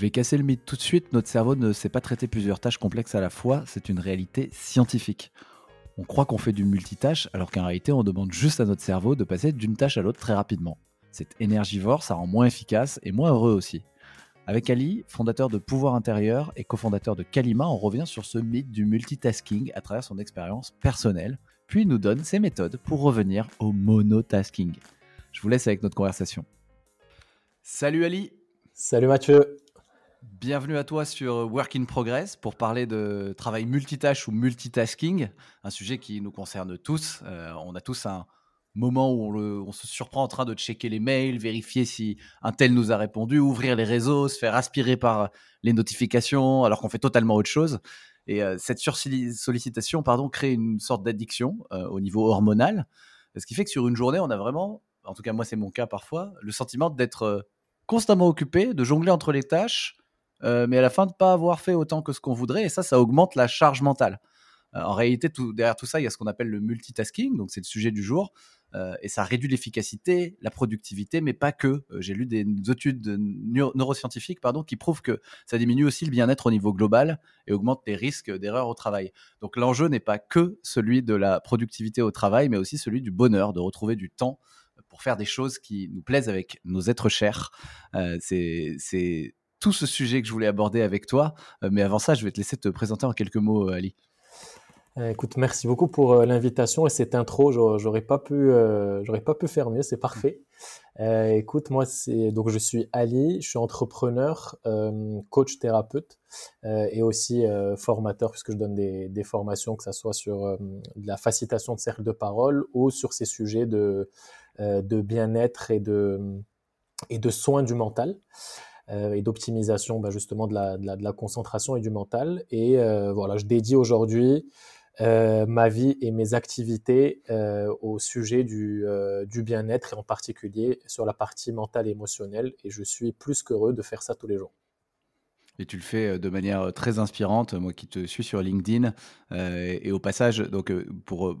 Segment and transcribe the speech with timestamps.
[0.00, 2.78] Vais casser le mythe tout de suite, notre cerveau ne sait pas traiter plusieurs tâches
[2.78, 5.30] complexes à la fois, c'est une réalité scientifique.
[5.98, 9.14] On croit qu'on fait du multitâche alors qu'en réalité on demande juste à notre cerveau
[9.14, 10.78] de passer d'une tâche à l'autre très rapidement.
[11.12, 13.82] C'est énergivore, ça rend moins efficace et moins heureux aussi.
[14.46, 18.70] Avec Ali, fondateur de Pouvoir Intérieur et cofondateur de Kalima, on revient sur ce mythe
[18.70, 23.48] du multitasking à travers son expérience personnelle, puis il nous donne ses méthodes pour revenir
[23.58, 24.72] au monotasking.
[25.30, 26.44] Je vous laisse avec notre conversation.
[27.62, 28.32] Salut Ali
[28.72, 29.59] Salut Mathieu
[30.22, 35.30] Bienvenue à toi sur Work in Progress pour parler de travail multitâche ou multitasking,
[35.64, 37.20] un sujet qui nous concerne tous.
[37.24, 38.26] Euh, on a tous un,
[38.74, 42.74] moment où on, se surprend en train de checker les mails, vérifier si un tel
[42.74, 45.30] nous a répondu, ouvrir les réseaux, se faire aspirer par
[45.62, 47.80] les notifications alors qu'on fait totalement autre chose.
[48.26, 52.86] Et euh, cette sursollicitation pardon, crée une sorte d'addiction euh, au niveau hormonal,
[53.36, 55.56] ce qui fait que sur une journée, on a vraiment, en tout cas moi c'est
[55.56, 57.48] mon cas parfois, le sentiment d'être
[57.86, 59.96] constamment occupé, de jongler entre les tâches,
[60.42, 62.68] mais à la fin de ne pas avoir fait autant que ce qu'on voudrait, et
[62.68, 64.20] ça, ça augmente la charge mentale.
[64.72, 67.60] en réalité, derrière tout ça, il y a ce qu'on appelle le multitasking, donc c'est
[67.60, 68.32] le sujet du jour.
[68.74, 71.84] Euh, et ça réduit l'efficacité, la productivité, mais pas que.
[71.90, 76.46] Euh, j'ai lu des études neuroscientifiques pardon, qui prouvent que ça diminue aussi le bien-être
[76.46, 79.12] au niveau global et augmente les risques d'erreurs au travail.
[79.40, 83.10] Donc l'enjeu n'est pas que celui de la productivité au travail, mais aussi celui du
[83.10, 84.38] bonheur, de retrouver du temps
[84.88, 87.50] pour faire des choses qui nous plaisent avec nos êtres chers.
[87.94, 91.34] Euh, c'est tout ce sujet que je voulais aborder avec toi.
[91.62, 93.94] mais avant ça, je vais te laisser te présenter en quelques mots, Ali.
[94.98, 97.52] Euh, écoute, merci beaucoup pour euh, l'invitation et cette intro.
[97.52, 99.82] J'aurais pas pu, euh, j'aurais pas pu faire mieux.
[99.82, 100.40] C'est parfait.
[100.98, 104.56] écoute, moi, c'est donc je suis Ali, je suis entrepreneur,
[105.30, 106.18] coach thérapeute
[106.64, 107.44] et aussi
[107.78, 111.80] formateur puisque je donne des, des formations, que ce soit sur de la facilitation de
[111.80, 114.10] cercle de parole ou sur ces sujets de
[114.58, 116.20] de bien-être et de
[117.08, 118.18] et de soins du mental.
[118.90, 122.44] Et d'optimisation bah, justement de la, concentration et du mental.
[122.50, 122.76] Et
[123.12, 124.44] voilà, je dédie aujourd'hui
[125.00, 130.78] euh, ma vie et mes activités euh, au sujet du, euh, bien-être et en particulier
[130.86, 132.52] sur la partie mentale et émotionnelle.
[132.64, 134.52] Et je suis plus qu'heureux de faire ça tous les jours.
[135.58, 138.94] Et tu le fais de manière très inspirante, moi qui te suis sur LinkedIn.
[139.30, 140.72] et au passage, donc
[141.04, 141.36] pour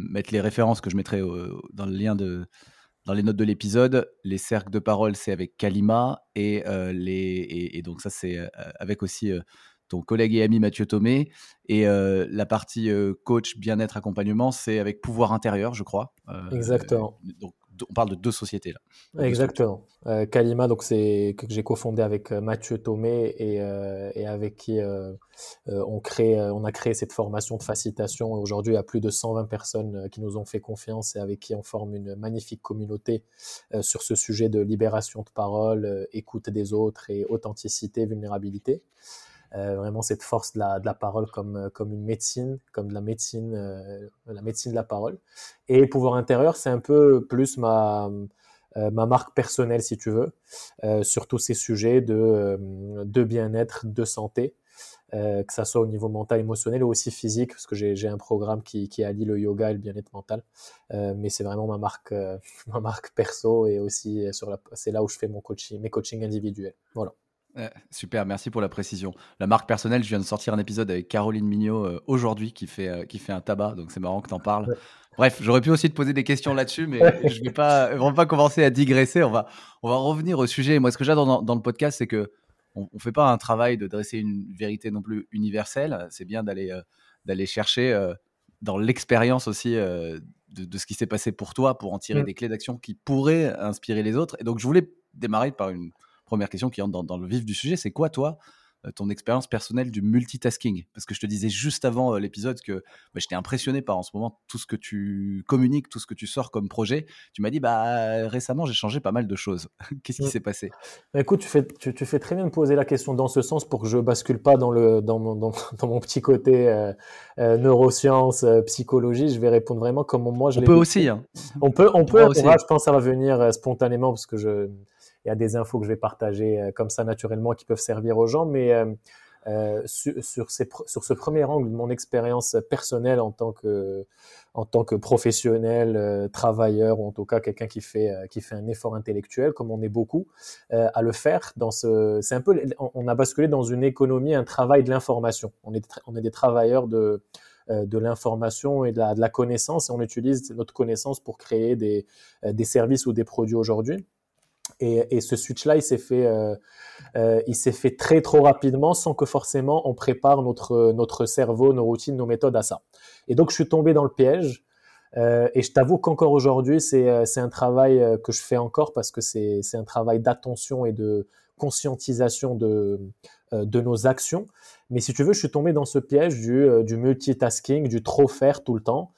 [0.00, 1.20] mettre les références que je mettrai
[1.72, 2.44] dans le lien de,
[3.06, 7.82] dans les notes de l'épisode, les cercles de parole, c'est avec Kalima et, les, et
[7.82, 8.38] donc ça, c'est
[8.80, 9.32] avec aussi
[9.88, 11.30] ton collègue et ami Mathieu Thomé.
[11.68, 16.14] Et euh, la partie euh, coach, bien-être, accompagnement, c'est avec pouvoir intérieur, je crois.
[16.28, 17.18] Euh, Exactement.
[17.40, 17.54] Donc,
[17.88, 19.24] on parle de deux sociétés là.
[19.24, 19.86] Exactement.
[20.30, 23.54] Kalima, donc c'est que j'ai cofondé avec Mathieu Thomé et,
[24.14, 24.78] et avec qui
[25.66, 28.32] on, crée, on a créé cette formation de facilitation.
[28.32, 31.40] Aujourd'hui, il y a plus de 120 personnes qui nous ont fait confiance et avec
[31.40, 33.24] qui on forme une magnifique communauté
[33.80, 38.82] sur ce sujet de libération de parole, écoute des autres et authenticité, vulnérabilité.
[39.56, 42.88] Euh, vraiment cette force de la, de la, parole comme, euh, comme une médecine, comme
[42.88, 45.18] de la médecine, euh, la médecine de la parole.
[45.68, 48.10] Et pouvoir intérieur, c'est un peu plus ma,
[48.76, 50.32] ma marque personnelle, si tu veux,
[51.04, 52.58] sur tous ces sujets de,
[53.04, 54.54] de bien-être, de santé.
[55.12, 58.62] que ça soit au niveau mental, émotionnel ou aussi physique, parce que j'ai un programme
[58.62, 60.42] qui, qui, allie le yoga et le bien-être mental.
[60.90, 62.14] mais c'est vraiment ma marque,
[62.66, 66.24] ma marque perso et aussi sur c'est là où je fais mon coaching, mes coachings
[66.24, 66.74] individuels.
[66.94, 67.14] Voilà
[67.90, 69.14] super, merci pour la précision.
[69.40, 72.66] La marque personnelle, je viens de sortir un épisode avec Caroline Mignot euh, aujourd'hui qui
[72.66, 74.76] fait, euh, qui fait un tabac, donc c'est marrant que tu en parles.
[75.16, 76.98] Bref, j'aurais pu aussi te poser des questions là-dessus, mais
[77.28, 79.22] je ne vais pas, vraiment pas commencer à digresser.
[79.22, 79.46] On va,
[79.82, 80.80] on va revenir au sujet.
[80.80, 82.32] Moi, ce que j'adore dans, le podcast, c'est que
[82.74, 86.08] on ne fait pas un travail de dresser une vérité non plus universelle.
[86.10, 86.80] C'est bien d'aller euh,
[87.24, 87.96] d'aller chercher
[88.60, 90.20] dans l'expérience aussi de,
[90.50, 92.26] de, ce qui s'est passé pour toi, pour en tirer mmh.
[92.26, 94.36] des clés d'action qui pourraient inspirer les autres.
[94.40, 95.92] Et donc, je voulais démarrer par une
[96.34, 98.38] première question qui entre dans, le vif du sujet, c'est quoi toi
[98.86, 100.84] euh, ton expérience personnelle du multitasking?
[100.92, 104.02] Parce que je te disais juste avant euh, l'épisode que bah, j'étais impressionné par en
[104.02, 107.06] ce moment tout ce que tu communiques, tout ce que tu sors comme projet.
[107.34, 109.68] Tu m'as dit, bah récemment, j'ai changé pas mal de choses.
[110.02, 110.30] Qu'est-ce qui mmh.
[110.30, 110.70] s'est passé?
[111.12, 113.64] Bah, Écoute, tu fais, tu, fais très bien de poser la question dans ce sens
[113.64, 115.52] pour que je bascule pas dans, le, dans, mon, dans,
[115.86, 116.92] mon petit côté euh,
[117.38, 119.28] neurosciences, psychologie.
[119.28, 121.08] Je vais répondre vraiment comme moi je On peut aussi.
[121.08, 121.22] Hein.
[121.60, 122.26] On peut, on, peut.
[122.34, 124.68] je pense que ça va venir spontanément parce que je
[125.24, 127.78] il y a des infos que je vais partager euh, comme ça naturellement qui peuvent
[127.78, 128.46] servir aux gens.
[128.46, 128.86] Mais euh,
[129.46, 134.06] euh, sur, sur, sur, ce premier angle de mon expérience personnelle en tant que,
[134.54, 138.40] en tant que professionnel, euh, travailleur, ou en tout cas quelqu'un qui fait, euh, qui
[138.40, 140.26] fait un effort intellectuel, comme on est beaucoup,
[140.70, 141.52] à le faire.
[141.56, 145.52] Dans ce, c'est un peu, on a basculé dans une économie, un travail de l'information.
[145.62, 147.22] On est, on est des travailleurs de,
[147.68, 151.76] de l'information et de la, de la, connaissance, et on utilise notre connaissance pour créer
[151.76, 152.06] des,
[152.44, 154.06] des services ou des produits aujourd'hui.
[154.84, 156.54] Et, ce switch-là, il s'est fait, euh,
[157.16, 162.16] euh, fait très trop rapidement sans que forcément on prépare notre notre cerveau, nos routines,
[162.16, 162.82] nos méthodes à ça.
[163.28, 164.64] Et donc je suis tombé dans le piège.
[165.16, 169.10] Euh, et je t'avoue qu'encore aujourd'hui, c'est c'est un travail que je fais encore parce
[169.10, 173.00] que c'est un travail d'attention et de conscientisation de
[173.52, 174.46] de nos actions.
[174.90, 178.28] Mais si tu veux, je suis tombé dans ce piège du du multitasking, du trop
[178.28, 179.12] faire tout le temps.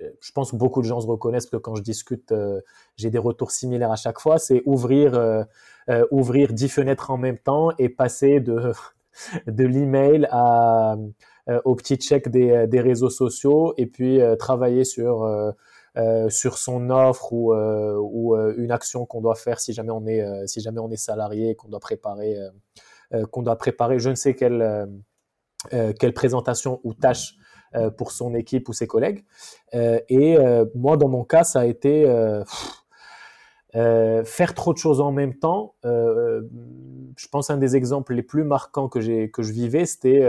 [0.00, 2.60] Je pense que beaucoup de gens se reconnaissent que quand je discute, euh,
[2.96, 4.38] j'ai des retours similaires à chaque fois.
[4.38, 5.44] C'est ouvrir, euh,
[5.88, 8.72] euh, ouvrir dix fenêtres en même temps et passer de,
[9.46, 10.96] l'email à,
[11.64, 15.54] au petit check des, réseaux sociaux et puis travailler sur,
[16.28, 20.60] sur son offre ou, ou une action qu'on doit faire si jamais on est, si
[20.60, 22.36] jamais on est salarié qu'on doit préparer,
[23.30, 24.88] qu'on doit préparer je ne sais quelle,
[25.70, 27.45] quelle présentation ou tâche euh,
[27.96, 29.24] pour son équipe ou ses collègues.
[29.74, 32.06] Euh, et euh, moi, dans mon cas, ça a été
[34.24, 35.74] faire trop de choses en même temps.
[35.84, 40.26] je pense un des exemples les plus marquants que j'ai que je vivais, c'était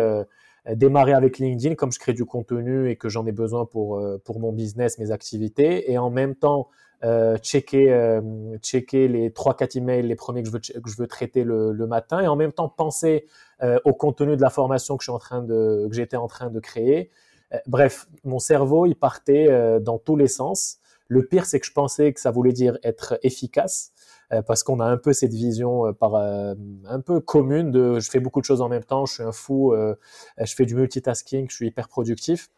[0.76, 4.42] démarrer avec LinkedIn comme je crée du contenu et que j'en ai besoin pour pour
[4.42, 6.68] mon business, mes activités, et en même temps
[7.42, 8.20] checker
[8.62, 11.72] checker les trois quatre emails les premiers que je veux que je veux traiter le,
[11.72, 13.28] le matin et en même temps penser
[13.86, 16.50] au contenu de la formation que je suis en train de que j'étais en train
[16.50, 17.14] de créer euh,
[17.68, 20.80] bref, mon cerveau, il partait euh, dans tous les sens.
[21.08, 23.92] Le pire, c'est que je pensais que ça voulait dire être efficace,
[24.34, 28.20] euh, parce qu'on a un peu cette vision par un peu commune de je fais
[28.20, 29.74] beaucoup de choses en même temps, je suis un fou,
[30.38, 32.50] je fais du multitasking, je suis hyper productif.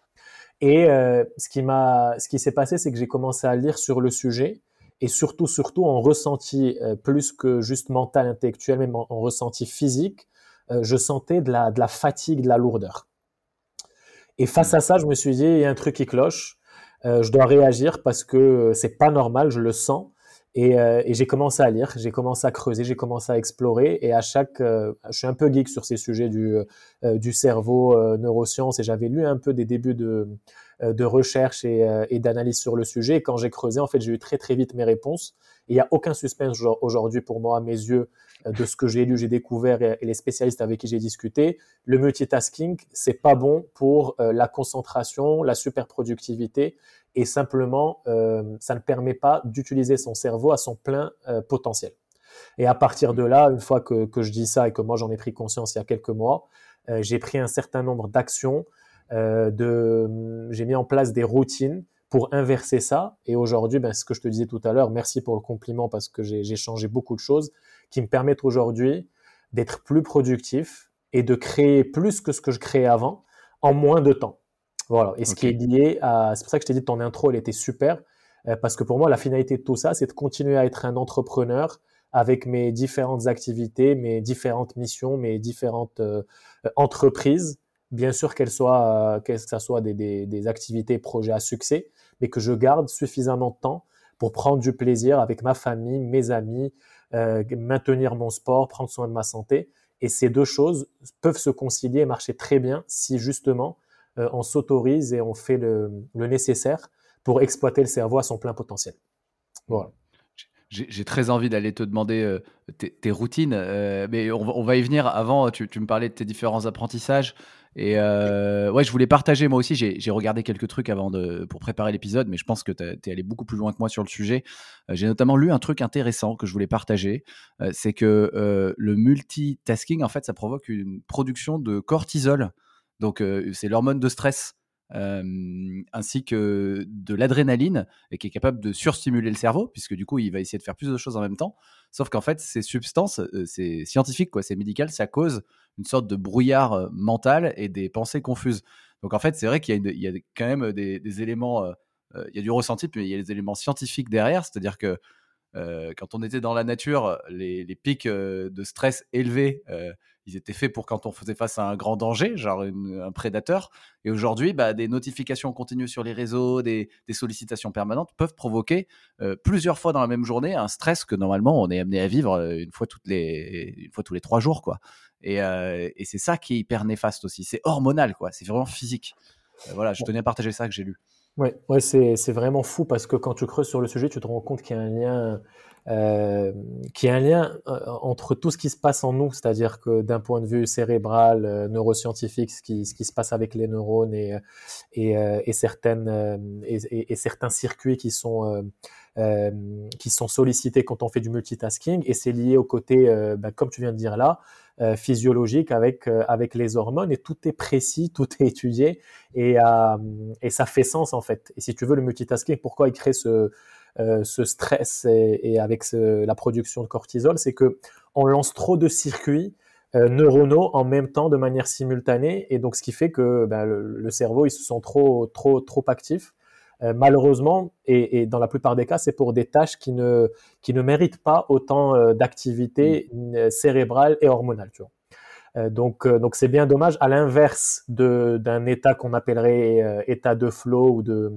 [0.62, 4.02] Et ce qui m'a, ce qui s'est passé, c'est que j'ai commencé à lire sur
[4.02, 4.62] le sujet
[5.00, 10.28] et surtout, surtout en ressenti plus que juste mental, intellectuel, mais en, en ressenti physique,
[10.70, 13.09] je sentais de la, de la fatigue, de la lourdeur.
[14.40, 16.58] Et face à ça, je me suis dit, il y a un truc qui cloche.
[17.06, 20.08] Euh, je dois réagir parce que c'est pas normal, je le sens.
[20.56, 24.00] Et, euh, et j'ai commencé à lire, j'ai commencé à creuser, j'ai commencé à explorer.
[24.02, 28.80] Et à chaque, euh, je suis un peu geek sur ces sujets du, cerveau, neurosciences.
[28.80, 30.30] Et j'avais lu un peu des débuts de,
[30.82, 33.18] de recherche et, et d'analyse sur le sujet.
[33.18, 35.36] Et quand j'ai creusé, en fait, j'ai eu très très vite mes réponses.
[35.70, 38.10] Il n'y a aucun suspense aujourd'hui pour moi à mes yeux
[38.48, 41.60] euh, de ce que j'ai lu, j'ai découvert et, les spécialistes avec qui j'ai discuté.
[41.86, 46.76] Le multitasking, c'est pas bon pour euh, la concentration, la super productivité
[47.16, 51.12] et simplement, euh, ça ne permet pas d'utiliser son cerveau à son plein
[51.48, 51.92] potentiel.
[52.58, 54.98] Et à partir de là, une fois que, que je dis ça et que moi
[54.98, 56.48] j'en ai pris conscience il y a quelques mois,
[57.02, 58.66] j'ai pris un certain nombre d'actions,
[59.12, 63.18] de, j'ai mis en place des routines pour inverser ça.
[63.26, 65.90] Et aujourd'hui, ben, ce que je te disais tout à l'heure, merci pour le compliment
[65.90, 67.52] parce que j'ai changé beaucoup de choses
[67.90, 69.08] qui me permettent aujourd'hui
[69.54, 73.24] d'être plus productif et de créer plus que ce que je créais avant
[73.62, 74.40] en moins de temps.
[74.90, 75.14] Voilà.
[75.18, 77.30] Et ce qui est lié à, c'est pour ça que je t'ai dit ton intro,
[77.30, 78.02] elle était super
[78.48, 80.86] euh, parce que pour moi, la finalité de tout ça, c'est de continuer à être
[80.86, 81.80] un entrepreneur
[82.12, 86.24] avec mes différentes activités, mes différentes missions, mes différentes euh,
[86.76, 87.60] entreprises
[87.92, 91.90] bien sûr qu'elles soient, euh, que ça soit des, des, des, activités, projets à succès,
[92.22, 93.86] mais que je garde suffisamment de temps
[94.18, 96.74] pour prendre du plaisir avec ma famille, mes amis,
[97.16, 99.72] euh, maintenir mon sport, prendre soin de ma santé.
[100.02, 100.88] Et ces deux choses
[101.22, 103.78] peuvent se concilier et marcher très bien si justement
[104.18, 106.90] euh, on s'autorise et on fait le, nécessaire
[107.24, 108.94] pour exploiter le cerveau à son plein potentiel.
[109.68, 109.92] Voilà.
[110.70, 112.44] J'ai très envie d'aller te demander euh,
[112.78, 113.56] tes, routines,
[114.12, 115.08] mais on, va y venir.
[115.08, 117.34] Avant, tu, me parlais de tes différents apprentissages.
[117.76, 119.76] Et euh, ouais, je voulais partager moi aussi.
[119.76, 123.12] J'ai regardé quelques trucs avant de pour préparer l'épisode, mais je pense que tu es
[123.12, 124.44] allé beaucoup plus loin que moi sur le sujet.
[124.90, 127.24] Euh, J'ai notamment lu un truc intéressant que je voulais partager.
[127.62, 128.32] Euh, c'est que
[128.78, 132.52] le multitasking, en fait, ça provoque une production de cortisol.
[133.00, 133.24] Donc,
[133.54, 134.56] c'est l'hormone de stress.
[134.92, 140.18] Ainsi que de l'adrénaline et qui est capable de surstimuler le cerveau puisque du coup
[140.18, 141.56] il va essayer de faire plus de choses en même temps
[141.92, 145.44] sauf qu'en fait ces substances c'est scientifique quoi c'est médical ça cause
[145.80, 148.62] une sorte de brouillard mental et des pensées confuses.
[149.02, 151.66] Donc en fait, c'est vrai qu'il y, a quand même des, éléments,
[152.14, 154.98] il y a du ressenti, mais il y a des éléments scientifiques derrière, c'est-à-dire que
[155.54, 159.64] quand on était dans la nature, les, pics de stress élevés,
[160.30, 163.12] ils étaient faits pour quand on faisait face à un grand danger, genre une, un
[163.12, 163.70] prédateur.
[164.06, 168.88] Et aujourd'hui, bah, des notifications continues sur les réseaux, des, des sollicitations permanentes peuvent provoquer
[169.44, 172.40] plusieurs fois dans la même journée un stress que normalement on est amené à vivre
[172.54, 174.80] une fois toutes les, une fois tous les trois jours, quoi.
[175.22, 177.44] Et, et c'est ça qui est hyper néfaste aussi.
[177.44, 178.32] C'est hormonal, quoi.
[178.32, 179.16] C'est vraiment physique.
[179.74, 180.98] voilà, je tenais à partager ça que j'ai lu.
[181.38, 184.28] Ouais, ouais c'est vraiment fou parce que quand tu creuses sur le sujet, tu te
[184.28, 185.42] rends compte qu'il y a un lien
[185.88, 186.52] euh,
[186.94, 190.02] qui est un lien euh, entre tout ce qui se passe en nous, c'est-à-dire que
[190.02, 194.38] d'un point de vue cérébral, euh, neuroscientifique, ce qui, se passe avec les neurones et,
[194.94, 196.62] et certaines,
[197.16, 198.70] certains circuits qui sont,
[200.28, 203.06] sollicités quand on fait du multitasking, et c'est lié au côté,
[203.38, 204.40] ben, comme tu viens de dire là,
[204.96, 206.06] physiologique avec,
[206.54, 209.02] les hormones, et tout est précis, tout est étudié,
[209.34, 209.58] et,
[210.50, 211.52] ça fait sens en fait.
[211.58, 213.52] Et si tu veux, le multitasking, pourquoi il crée ce euh,
[213.98, 217.80] ce stress et, avec la production de cortisol, c'est que
[218.16, 219.56] on lance trop de circuits
[219.96, 222.46] euh, neuronaux en même temps de manière simultanée.
[222.52, 225.84] Et donc ce qui fait que ben, le, cerveau il se sent trop trop trop
[225.88, 226.36] actif
[226.84, 230.32] euh, malheureusement et, dans la plupart des cas c'est pour des tâches qui ne
[230.62, 233.50] qui ne méritent pas autant d'activité mmh.
[233.50, 235.70] cérébrale et hormonale tu vois.
[235.72, 241.02] Donc donc c'est bien dommage à l'inverse d'un état qu'on appellerait état de flow ou
[241.02, 241.34] de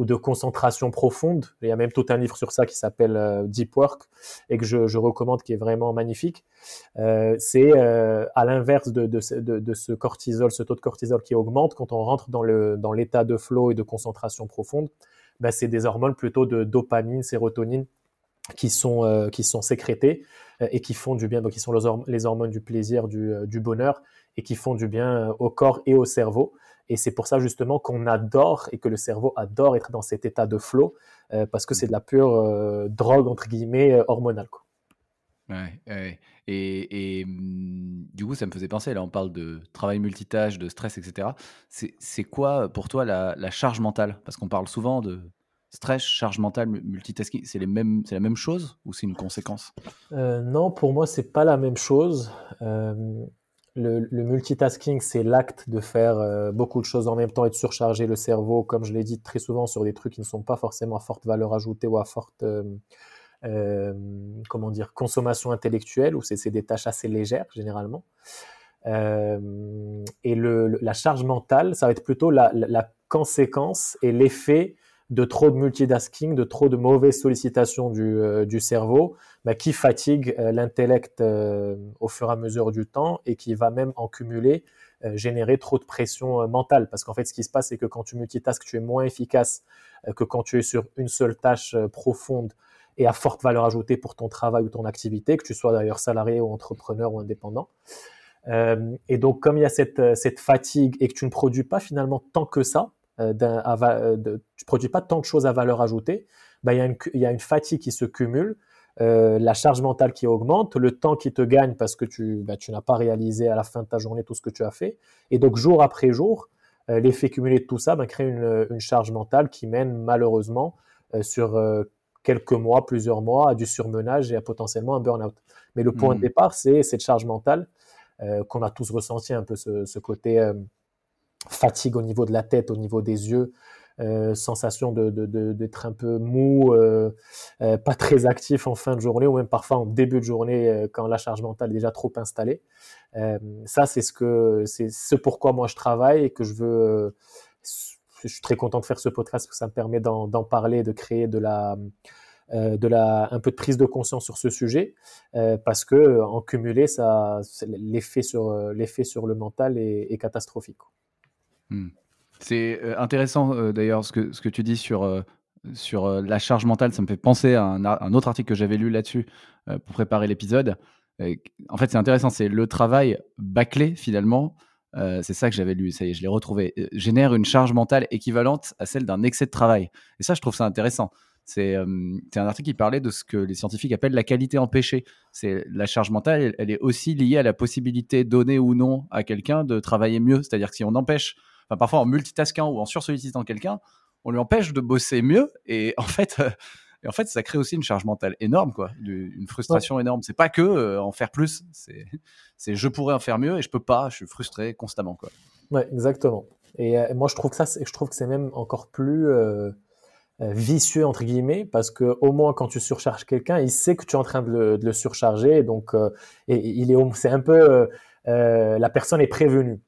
[0.00, 1.44] ou de concentration profonde.
[1.60, 4.04] Il y a même tout un livre sur ça qui s'appelle euh, Deep Work
[4.48, 6.42] et que je, recommande, qui est vraiment magnifique.
[6.98, 11.92] Euh, c'est euh, à l'inverse de, ce cortisol, ce taux de cortisol qui augmente quand
[11.92, 14.88] on rentre dans l'état de flow et de concentration profonde.
[15.38, 17.84] Ben, c'est des hormones plutôt de dopamine, sérotonine
[18.56, 20.24] qui sont sont sécrétées
[20.60, 21.42] et qui font du bien.
[21.42, 21.74] Donc, qui sont
[22.06, 24.02] les hormones du plaisir, du bonheur
[24.38, 26.54] et qui font du bien au corps et au cerveau.
[26.90, 30.26] Et c'est pour ça justement qu'on adore et que le cerveau adore être dans cet
[30.26, 30.94] état de flow
[31.32, 34.48] euh, parce que c'est de la pure euh, drogue entre guillemets euh, hormonale.
[34.48, 34.64] Quoi.
[35.48, 36.18] Ouais,
[36.48, 40.68] Et, mmh, du coup, ça me faisait penser, là on parle de travail multitâche, de
[40.68, 41.28] stress, etc.
[41.68, 44.18] C'est quoi pour toi la, charge mentale?
[44.24, 45.20] Parce qu'on parle souvent de
[45.70, 47.44] stress, charge mentale, multitasking.
[47.44, 47.66] C'est la
[48.20, 49.72] même chose ou c'est une conséquence?
[50.10, 52.32] Non, pour moi, c'est pas la même chose
[53.80, 57.54] le, multitasking, c'est l'acte de faire euh, beaucoup de choses en même temps et de
[57.54, 60.42] surcharger le cerveau, comme je l'ai dit très souvent, sur des trucs qui ne sont
[60.42, 62.62] pas forcément à forte valeur ajoutée ou à forte euh,
[63.44, 63.94] euh,
[64.94, 68.04] consommation intellectuelle, ou c'est des tâches assez légères généralement.
[68.86, 74.76] et la charge mentale, ça va être plutôt la conséquence et l'effet
[75.10, 80.34] de trop de multitasking, de trop de mauvaises sollicitations du, euh, cerveau, bah, qui fatigue
[80.38, 84.08] euh, l'intellect euh, au fur et à mesure du temps et qui va même en
[84.08, 84.64] cumuler
[85.14, 86.90] générer trop de pression mentale.
[86.90, 89.04] Parce qu'en fait, ce qui se passe, c'est que quand tu multitasques, tu es moins
[89.04, 89.62] efficace
[90.14, 92.52] que quand tu es sur une seule tâche profonde
[92.98, 96.00] et à forte valeur ajoutée pour ton travail ou ton activité, que tu sois d'ailleurs
[96.00, 97.70] salarié ou entrepreneur ou indépendant.
[98.46, 101.80] et donc, comme il y a cette, cette fatigue et que tu ne produis pas
[101.80, 105.80] finalement tant que ça, euh, euh, tu ne produis pas tant de choses à valeur
[105.82, 106.26] ajoutée,
[106.62, 108.56] bah, il, y a une, il y a une fatigue qui se cumule,
[109.00, 112.56] euh, la charge mentale qui augmente, le temps qui te gagne parce que tu, bah,
[112.56, 114.70] tu n'as pas réalisé à la fin de ta journée tout ce que tu as
[114.70, 114.98] fait.
[115.30, 116.48] Et donc, jour après jour,
[116.88, 120.74] l'effet cumulé de tout ça bah, crée une, une, charge mentale qui mène malheureusement
[121.20, 121.60] sur
[122.24, 125.36] quelques mois, plusieurs mois à du surmenage et à potentiellement un burn-out.
[125.76, 126.22] Mais le point de mmh.
[126.22, 127.68] départ, c'est cette charge mentale
[128.48, 130.52] qu'on a tous ressenti un peu ce, ce côté
[131.48, 133.52] fatigue au niveau de la tête, au niveau des yeux,
[134.00, 137.10] euh, sensation d'être de, de, un peu mou, euh,
[137.60, 140.86] euh, pas très actif en fin de journée ou même parfois en début de journée
[140.92, 142.62] quand la charge mentale est déjà trop installée.
[143.66, 147.16] ça, c'est ce que c'est ce pourquoi moi je travaille et que je veux.
[148.22, 150.82] je suis très content de faire ce podcast parce que ça me permet d'en parler,
[150.82, 151.76] de créer de la
[152.52, 154.94] de la, un peu de prise de conscience sur ce sujet,
[155.64, 160.78] parce que en cumulé, ça, l'effet sur l'effet sur le mental est catastrophique.
[161.70, 161.88] Hmm.
[162.40, 165.22] C'est euh, intéressant euh, d'ailleurs ce que, ce que tu dis sur, euh,
[165.74, 166.92] sur la charge mentale.
[166.92, 169.26] Ça me fait penser à un, autre article que j'avais lu là-dessus
[169.66, 170.76] pour préparer l'épisode.
[171.68, 172.30] en fait, c'est intéressant.
[172.30, 174.56] C'est le travail bâclé finalement.
[174.94, 175.92] c'est ça que j'avais lu.
[175.92, 176.72] Ça y est, je l'ai retrouvé.
[176.92, 179.90] génère une charge mentale équivalente à celle d'un excès de travail.
[180.18, 181.10] Et ça, je trouve ça intéressant.
[181.44, 185.04] C'est un article qui parlait de ce que les scientifiques appellent la qualité empêchée.
[185.30, 189.04] C'est la charge mentale, elle, elle, est aussi liée à la possibilité donnée ou non
[189.10, 190.42] à quelqu'un de travailler mieux.
[190.42, 191.36] C'est-à-dire que si on empêche
[191.76, 193.80] parfois en multitaskant ou en sursollicitant quelqu'un,
[194.24, 195.52] on lui empêche de bosser mieux.
[195.66, 196.50] Et en fait, euh,
[197.02, 200.02] et en fait, ça crée aussi une charge mentale énorme, quoi, une frustration énorme.
[200.02, 200.22] énorme.
[200.22, 203.70] C'est pas que euh, en faire plus, c'est je pourrais en faire mieux et je
[203.70, 204.08] peux pas.
[204.10, 205.30] Je suis frustré constamment, quoi.
[205.70, 206.44] Ouais, exactement.
[206.76, 209.28] Et euh, moi, je trouve que ça, je trouve que c'est même encore plus
[210.42, 214.16] vicieux entre guillemets parce que au moins quand tu surcharges quelqu'un, il sait que tu
[214.16, 215.94] es en train de le, surcharger, donc
[216.48, 217.88] et, il est, c'est un peu
[218.24, 219.82] la personne est prévenue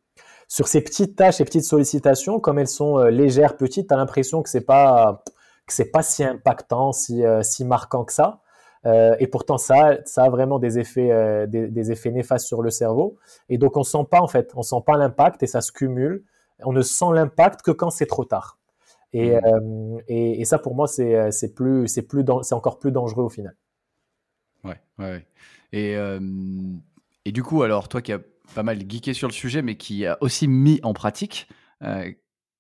[0.53, 3.97] sur ces petites tâches, ces petites sollicitations, comme elles sont euh, légères, petites, tu as
[3.97, 5.25] l'impression que c'est pas
[5.67, 8.43] que c'est pas si impactant, si, euh, si marquant que ça.
[8.85, 13.17] et pourtant, ça, ça a vraiment des effets, des, effets néfastes sur le cerveau.
[13.49, 16.23] Et donc, on sent pas en fait, on sent pas l'impact et ça se cumule.
[16.63, 18.59] On ne sent l'impact que quand c'est trop tard.
[19.15, 20.01] Et, mmh.
[20.09, 23.57] et, ça, pour moi, c'est plus, c'est plus, c'est encore plus dangereux au final.
[24.65, 25.27] Ouais, ouais.
[25.73, 25.97] Et,
[27.25, 28.21] et du coup, alors, toi qui as
[28.55, 31.49] pas mal geeké sur le sujet, mais qui a aussi mis en pratique,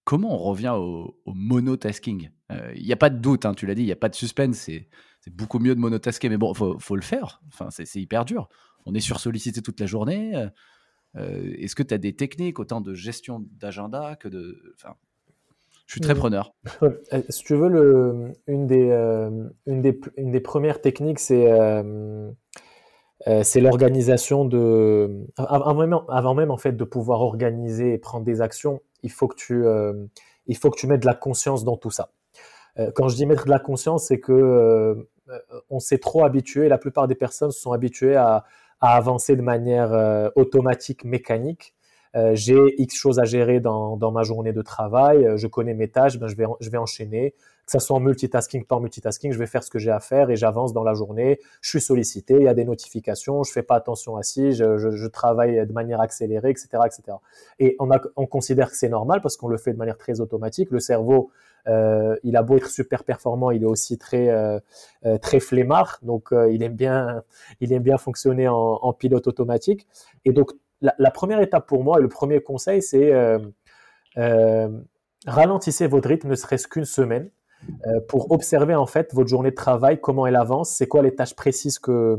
[0.04, 2.30] comment on revient au, monotasking?
[2.74, 4.14] Il n'y a pas de doute, hein, tu l'as dit, il n'y a pas de
[4.14, 4.88] suspense, c'est
[5.30, 8.48] beaucoup mieux de monotasker, mais bon, il faut, faut, le faire, enfin, c'est hyper dur.
[8.84, 10.48] On est sursollicité toute la journée.
[11.14, 14.74] Est-ce que tu as des techniques, autant de gestion d'agenda que de...
[14.76, 14.94] Enfin,
[15.86, 16.18] je suis très mmh.
[16.18, 16.54] preneur.
[17.28, 18.90] si tu veux, le, une, des,
[19.66, 21.46] une, des, une, des, premières techniques, c'est
[23.42, 25.26] c'est l'organisation de.
[25.36, 29.28] Avant même, avant même, en fait, de pouvoir organiser et prendre des actions, il faut
[29.28, 29.92] que tu, euh,
[30.46, 32.10] il faut que tu mettes de la conscience dans tout ça.
[32.78, 34.94] Euh, quand je dis mettre de la conscience, c'est que euh,
[35.70, 38.44] on s'est trop habitué, la plupart des personnes se sont habituées à,
[38.80, 41.74] à avancer de manière automatique, mécanique.
[42.32, 46.18] j'ai X choses à gérer dans, dans, ma journée de travail, je connais mes tâches,
[46.18, 47.34] ben je, vais, je vais enchaîner.
[47.72, 50.36] Ça soit en multitasking, pas multitasking, je vais faire ce que j'ai à faire et
[50.36, 51.40] j'avance dans la journée.
[51.62, 55.06] Je suis sollicité, il y a des notifications, je fais pas attention à si, je,
[55.06, 57.16] travaille de manière accélérée, etc., etc.
[57.58, 60.70] Et on, considère que c'est normal parce qu'on le fait de manière très automatique.
[60.70, 61.30] Le cerveau,
[61.66, 64.60] euh, il a beau être super performant, il est aussi très euh,
[65.06, 67.22] euh très flemmard, donc il aime bien
[67.62, 69.88] il aime bien fonctionner en, pilote automatique.
[70.26, 70.50] Et donc
[70.82, 73.14] la, première étape pour moi et le premier conseil, c'est
[75.26, 77.30] ralentissez votre rythme, ne serait-ce qu'une semaine.
[77.86, 81.14] Euh, pour observer en fait votre journée de travail, comment elle avance, c'est quoi les
[81.14, 82.18] tâches précises que,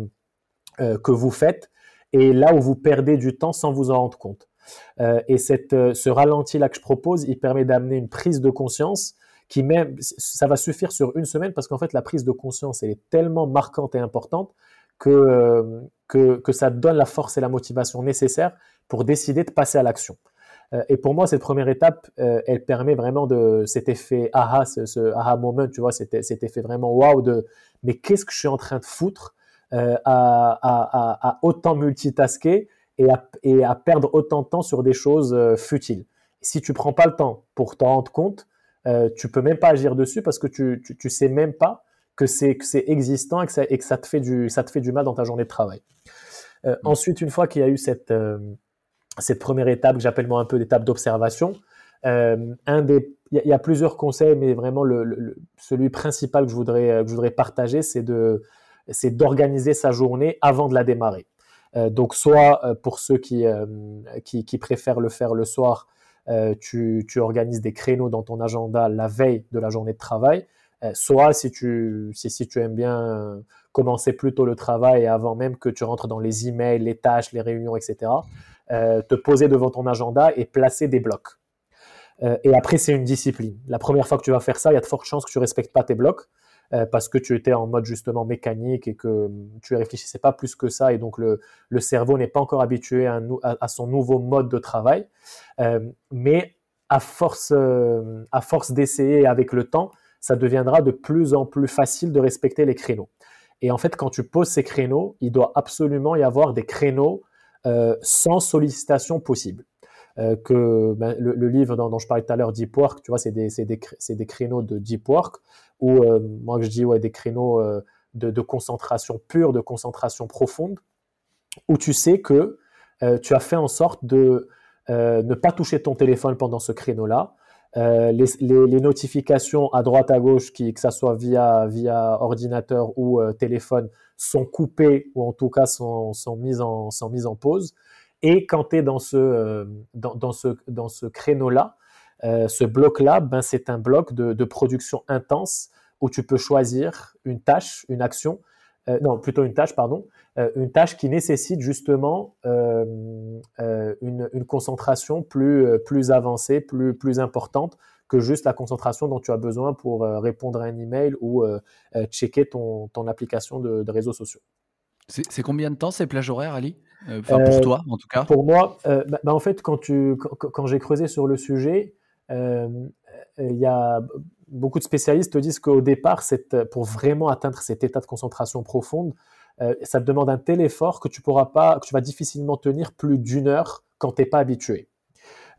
[0.79, 1.69] euh, que vous faites
[2.11, 4.47] et là où vous perdez du temps sans vous en rendre compte.
[4.99, 9.15] Euh, et cette, ce ralenti-là que je propose, il permet d'amener une prise de conscience
[9.49, 12.81] qui même, ça va suffire sur une semaine parce qu'en fait la prise de conscience,
[12.83, 14.53] elle est tellement marquante et importante
[14.97, 18.55] que, que, que ça donne la force et la motivation nécessaires
[18.87, 20.17] pour décider de passer à l'action.
[20.73, 24.65] Euh, et pour moi, cette première étape, euh, elle permet vraiment de cet effet aha,
[24.65, 27.45] ce, aha moment, tu vois, cet, cet effet vraiment waouh de
[27.83, 29.35] mais qu'est-ce que je suis en train de foutre
[29.73, 34.83] euh, à, à, à, autant multitasker et à, et à perdre autant de temps sur
[34.83, 36.05] des choses futiles.
[36.41, 38.47] Si tu prends pas le temps pour t'en rendre compte,
[38.87, 41.85] euh, tu peux même pas agir dessus parce que tu, tu, tu sais même pas
[42.15, 44.63] que c'est que c'est existant et que, ça, et que ça te fait du ça
[44.63, 45.81] te fait du mal dans ta journée de travail.
[46.65, 46.87] Euh, mmh.
[46.87, 48.13] Ensuite, une fois qu'il y a eu cette
[49.19, 51.53] cette première étape que j'appelle moi un peu l'étape d'observation.
[52.05, 57.07] Euh, il y, a plusieurs conseils, mais vraiment le, celui principal que je voudrais, que
[57.07, 61.25] je voudrais partager, c'est d'organiser sa journée avant de la démarrer.
[61.75, 63.65] Euh, donc soit euh, pour ceux qui, euh,
[64.23, 65.87] qui, préfèrent le faire le soir,
[66.29, 69.97] euh, tu, tu, organises des créneaux dans ton agenda la veille de la journée de
[69.97, 70.45] travail.
[70.93, 75.57] soit si tu, si, si tu aimes bien commencer plus tôt le travail avant même
[75.57, 78.11] que tu rentres dans les emails, les tâches, les réunions, etc.
[78.71, 81.27] Euh, te poser devant ton agenda et placer des blocs.
[82.21, 83.59] Euh, et après, c'est une discipline.
[83.67, 85.31] La première fois que tu vas faire ça, il y a de fortes chances que
[85.31, 86.29] tu respectes pas tes blocs
[86.71, 89.29] euh, parce que tu étais en mode justement mécanique et que
[89.61, 93.05] tu réfléchissais pas plus que ça et donc le, le cerveau n'est pas encore habitué
[93.05, 95.07] à, son nouveau mode de travail.
[96.11, 96.55] mais
[96.87, 97.51] à force,
[98.31, 102.63] à force d'essayer avec le temps, ça deviendra de plus en plus facile de respecter
[102.65, 103.09] les créneaux.
[103.61, 107.23] Et en fait, quand tu poses ces créneaux, il doit absolument y avoir des créneaux
[108.01, 109.65] sans sollicitation possible.
[110.19, 113.17] Euh, que ben, le, livre dont, je parlais tout à l'heure, Deep Work, tu vois,
[113.17, 115.37] c'est des, créneaux de Deep Work,
[115.79, 117.59] ou euh, moi je dis ouais, des créneaux
[118.13, 120.79] de, concentration pure, de concentration profonde,
[121.67, 122.59] où tu sais que
[123.23, 124.49] tu as fait en sorte de
[124.89, 127.33] ne pas toucher ton téléphone pendant ce créneau-là,
[127.75, 133.19] euh, les, notifications à droite à gauche, qui, que ça soit via, via ordinateur ou
[133.19, 137.35] euh, téléphone, sont coupées ou en tout cas sont, sont, mises, en, sont mises en
[137.35, 137.73] pause.
[138.21, 141.77] Et quand tu es dans ce, euh, dans, ce, dans ce créneau-là,
[142.23, 147.41] ce bloc-là, ben, c'est un bloc de, de, production intense où tu peux choisir une
[147.41, 148.39] tâche, une action,
[149.01, 150.05] non, plutôt une tâche, pardon,
[150.39, 156.95] euh, une tâche qui nécessite justement euh, euh, une, une, concentration plus, plus avancée, plus,
[156.95, 161.15] plus importante que juste la concentration dont tu as besoin pour répondre à un email
[161.21, 161.43] ou
[162.11, 164.41] checker ton, ton application de, de réseaux sociaux.
[165.07, 166.77] C'est combien de temps ces plages horaires, Ali?
[167.09, 168.23] Enfin, pour toi, en tout cas.
[168.25, 171.95] Pour moi, bah, bah, en fait, quand, tu, quand, quand j'ai creusé sur le sujet,
[172.29, 172.91] il
[173.37, 173.99] y a
[174.47, 178.63] beaucoup de spécialistes te disent qu'au départ, cette, pour vraiment atteindre cet état de concentration
[178.63, 179.13] profonde,
[179.61, 182.57] euh, ça te demande un tel effort que tu pourras pas, que tu vas difficilement
[182.57, 184.89] tenir plus d'une heure quand tu n'es pas habitué.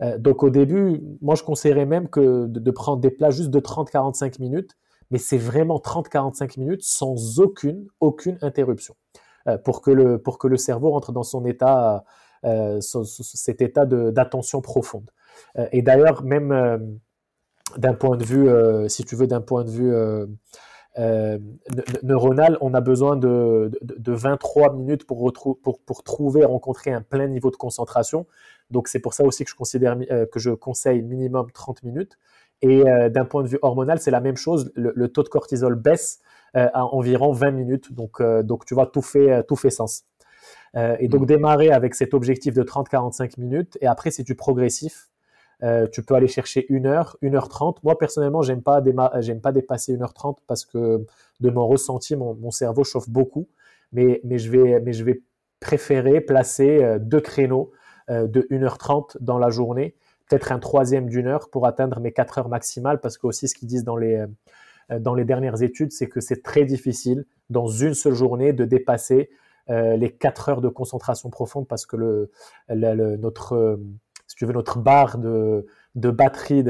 [0.02, 3.60] Euh, donc au début, moi je conseillerais même que de, prendre des plats juste de
[3.60, 4.76] 30-45 minutes,
[5.10, 8.96] mais c'est vraiment 30-45 minutes sans aucune, aucune interruption
[9.62, 12.02] pour, que le, pour que le cerveau rentre dans son état,
[12.80, 15.10] cet état d'attention profonde.
[15.70, 16.98] et d'ailleurs, même
[17.78, 18.48] d'un point de vue,
[18.88, 19.92] si tu veux, d'un point de vue
[20.96, 21.38] euh,
[22.04, 27.26] neuronal, on a besoin de, de, 23 minutes pour, pour, pour, trouver, rencontrer un plein
[27.26, 28.26] niveau de concentration.
[28.70, 32.16] Donc c'est pour ça aussi que je, considère, euh, que je conseille minimum 30 minutes.
[32.62, 34.70] Et euh, d'un point de vue hormonal, c'est la même chose.
[34.76, 36.20] Le, taux de cortisol baisse
[36.54, 37.92] à environ 20 minutes.
[37.92, 40.04] Donc, donc tu vois, tout fait, tout fait sens.
[40.76, 41.26] et donc mmh.
[41.26, 43.76] démarrer avec cet objectif de 30-45 minutes.
[43.80, 45.08] Et après, c'est du progressif.
[45.64, 47.82] Euh, tu peux aller chercher 1 heure, 1 heure 30.
[47.84, 48.82] Moi, personnellement, j'aime pas,
[49.20, 51.06] j'aime pas dépasser 1 heure 30 parce que
[51.40, 53.48] de mon ressenti, mon, cerveau chauffe beaucoup.
[53.92, 55.22] Mais, mais, je vais, mais je vais
[55.60, 57.72] préférer placer euh, deux créneaux
[58.10, 59.94] euh, de 1 heure 30 dans la journée,
[60.28, 63.54] peut-être un troisième d'une heure pour atteindre mes 4 heures maximales parce que aussi ce
[63.54, 64.22] qu'ils disent dans les,
[65.00, 69.30] dans les dernières études, c'est que c'est très difficile dans une seule journée de dépasser
[69.68, 72.30] les 4 heures de concentration profonde parce que le
[72.68, 73.78] notre
[74.34, 76.64] si tu veux, notre barre de, de batterie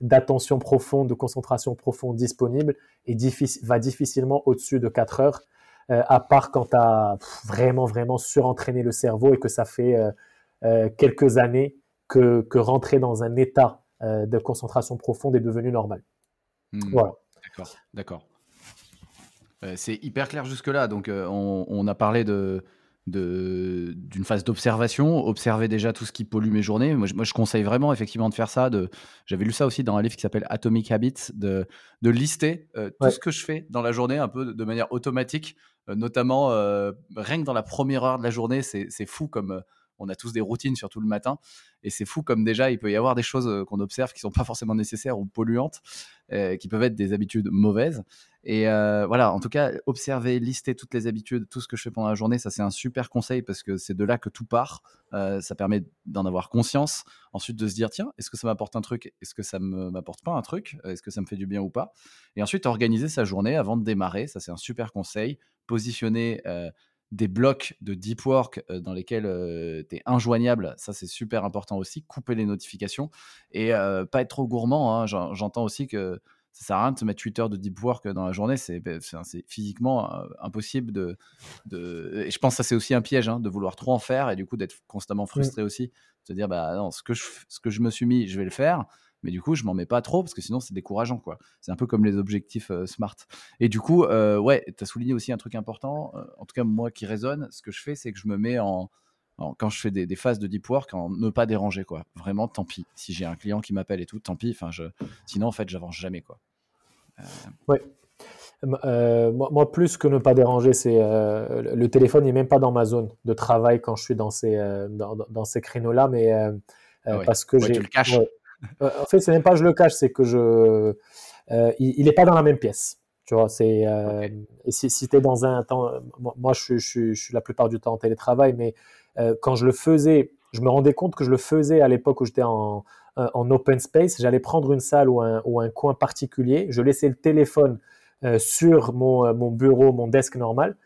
[0.00, 2.74] d'attention profonde, de concentration profonde disponible
[3.04, 3.14] et
[3.64, 5.42] va difficilement au-dessus de 4 heures,
[5.90, 9.94] euh, à part quand tu as vraiment, vraiment surentraîné le cerveau et que ça fait
[9.94, 10.10] euh,
[10.64, 11.76] euh, quelques années
[12.08, 16.02] que, que, rentrer dans un état de concentration profonde est devenu normal.
[16.72, 16.80] Hmm.
[16.92, 17.12] voilà.
[17.42, 18.26] D'accord, d'accord.
[19.76, 20.88] C'est hyper clair jusque-là.
[20.88, 22.62] Donc, on, on, a parlé de,
[23.06, 26.94] d'une phase d'observation, observer déjà tout ce qui pollue mes journées.
[26.94, 28.70] Moi, je, conseille vraiment effectivement de faire ça.
[28.70, 28.88] De,
[29.26, 31.66] j'avais lu ça aussi dans un livre qui s'appelle Atomic Habits, de,
[32.00, 34.90] de lister euh, tout ce que je fais dans la journée un peu de, manière
[34.90, 35.56] automatique,
[35.90, 39.62] euh, notamment euh, rien que dans la première heure de la journée, c'est, fou comme
[39.98, 41.38] on a tous des routines, surtout le matin.
[41.82, 44.20] Et c'est fou comme déjà, il peut y avoir des choses euh, qu'on observe qui
[44.20, 45.80] sont pas forcément nécessaires ou polluantes,
[46.32, 48.02] euh, qui peuvent être des habitudes mauvaises.
[48.44, 51.82] Et euh, voilà, en tout cas, observer, lister toutes les habitudes, tout ce que je
[51.82, 54.28] fais pendant la journée, ça c'est un super conseil parce que c'est de là que
[54.28, 54.82] tout part.
[55.12, 57.04] ça permet d'en avoir conscience.
[57.32, 59.14] Ensuite, de se dire, tiens, est-ce que ça m'apporte un truc?
[59.22, 60.76] Est-ce que ça ne m'apporte pas un truc?
[60.84, 61.92] Est-ce que ça me fait du bien ou pas?
[62.36, 64.26] Et ensuite, organiser sa journée avant de démarrer.
[64.26, 65.38] Ça c'est un super conseil.
[65.66, 66.42] Positionner
[67.12, 69.24] des blocs de deep work dans lesquels
[69.88, 73.10] tu es injoignable, ça c'est super important aussi, couper les notifications
[73.52, 75.00] et pas être trop gourmand.
[75.00, 75.06] Hein.
[75.06, 76.20] J'entends aussi que
[76.54, 78.56] ça sert à rien de se mettre 8 heures de deep work dans la journée,
[78.56, 79.00] c'est ben,
[79.46, 81.18] physiquement impossible de,
[82.24, 84.30] Et je pense que ça c'est aussi un piège hein, de vouloir trop en faire
[84.30, 85.92] et du coup d'être constamment frustré aussi, de
[86.28, 88.44] se dire bah non, ce que, je, ce que je me suis mis, je vais
[88.44, 88.86] le faire
[89.24, 91.38] mais du coup, je m'en mets pas trop parce que sinon, c'est décourageant, quoi.
[91.60, 93.16] C'est un peu comme les objectifs euh, smart.
[93.58, 96.12] Et du coup, euh, ouais, tu as souligné aussi un truc important.
[96.14, 98.36] Euh, en tout cas, moi qui résonne, ce que je fais, c'est que je me
[98.36, 98.90] mets en,
[99.58, 102.04] quand je fais des, phases de deep work, en ne pas déranger, quoi.
[102.16, 102.86] Vraiment, tant pis.
[102.94, 104.50] Si j'ai un client qui m'appelle et tout, tant pis.
[104.50, 104.84] Enfin, je,
[105.26, 106.38] sinon, en fait, j'avance jamais, quoi.
[107.68, 107.80] Ouais.
[108.62, 113.10] moi, plus que ne pas déranger, c'est le téléphone n'est même pas dans ma zone
[113.24, 114.56] de travail quand je suis dans ces,
[114.90, 116.32] dans, ces créneaux-là, mais
[117.06, 117.72] ah parce que j'ai.
[117.72, 118.18] Tu le caches.
[118.82, 120.94] Euh, en fait, c'est même pas je le cache, c'est que je,
[121.50, 122.98] euh, il n'est pas dans la même pièce.
[123.26, 124.28] Tu vois, c'est euh,
[124.68, 125.90] si, si tu es dans un temps,
[126.36, 128.74] moi je, je, je, suis la plupart du temps en télétravail, mais
[129.40, 132.24] quand je le faisais, je me rendais compte que je le faisais à l'époque où
[132.24, 132.84] j'étais en,
[133.16, 134.20] en, open space.
[134.20, 137.78] J'allais prendre une salle ou un, ou un, coin particulier, je laissais le téléphone
[138.38, 140.76] sur mon, mon, bureau, mon desk normal,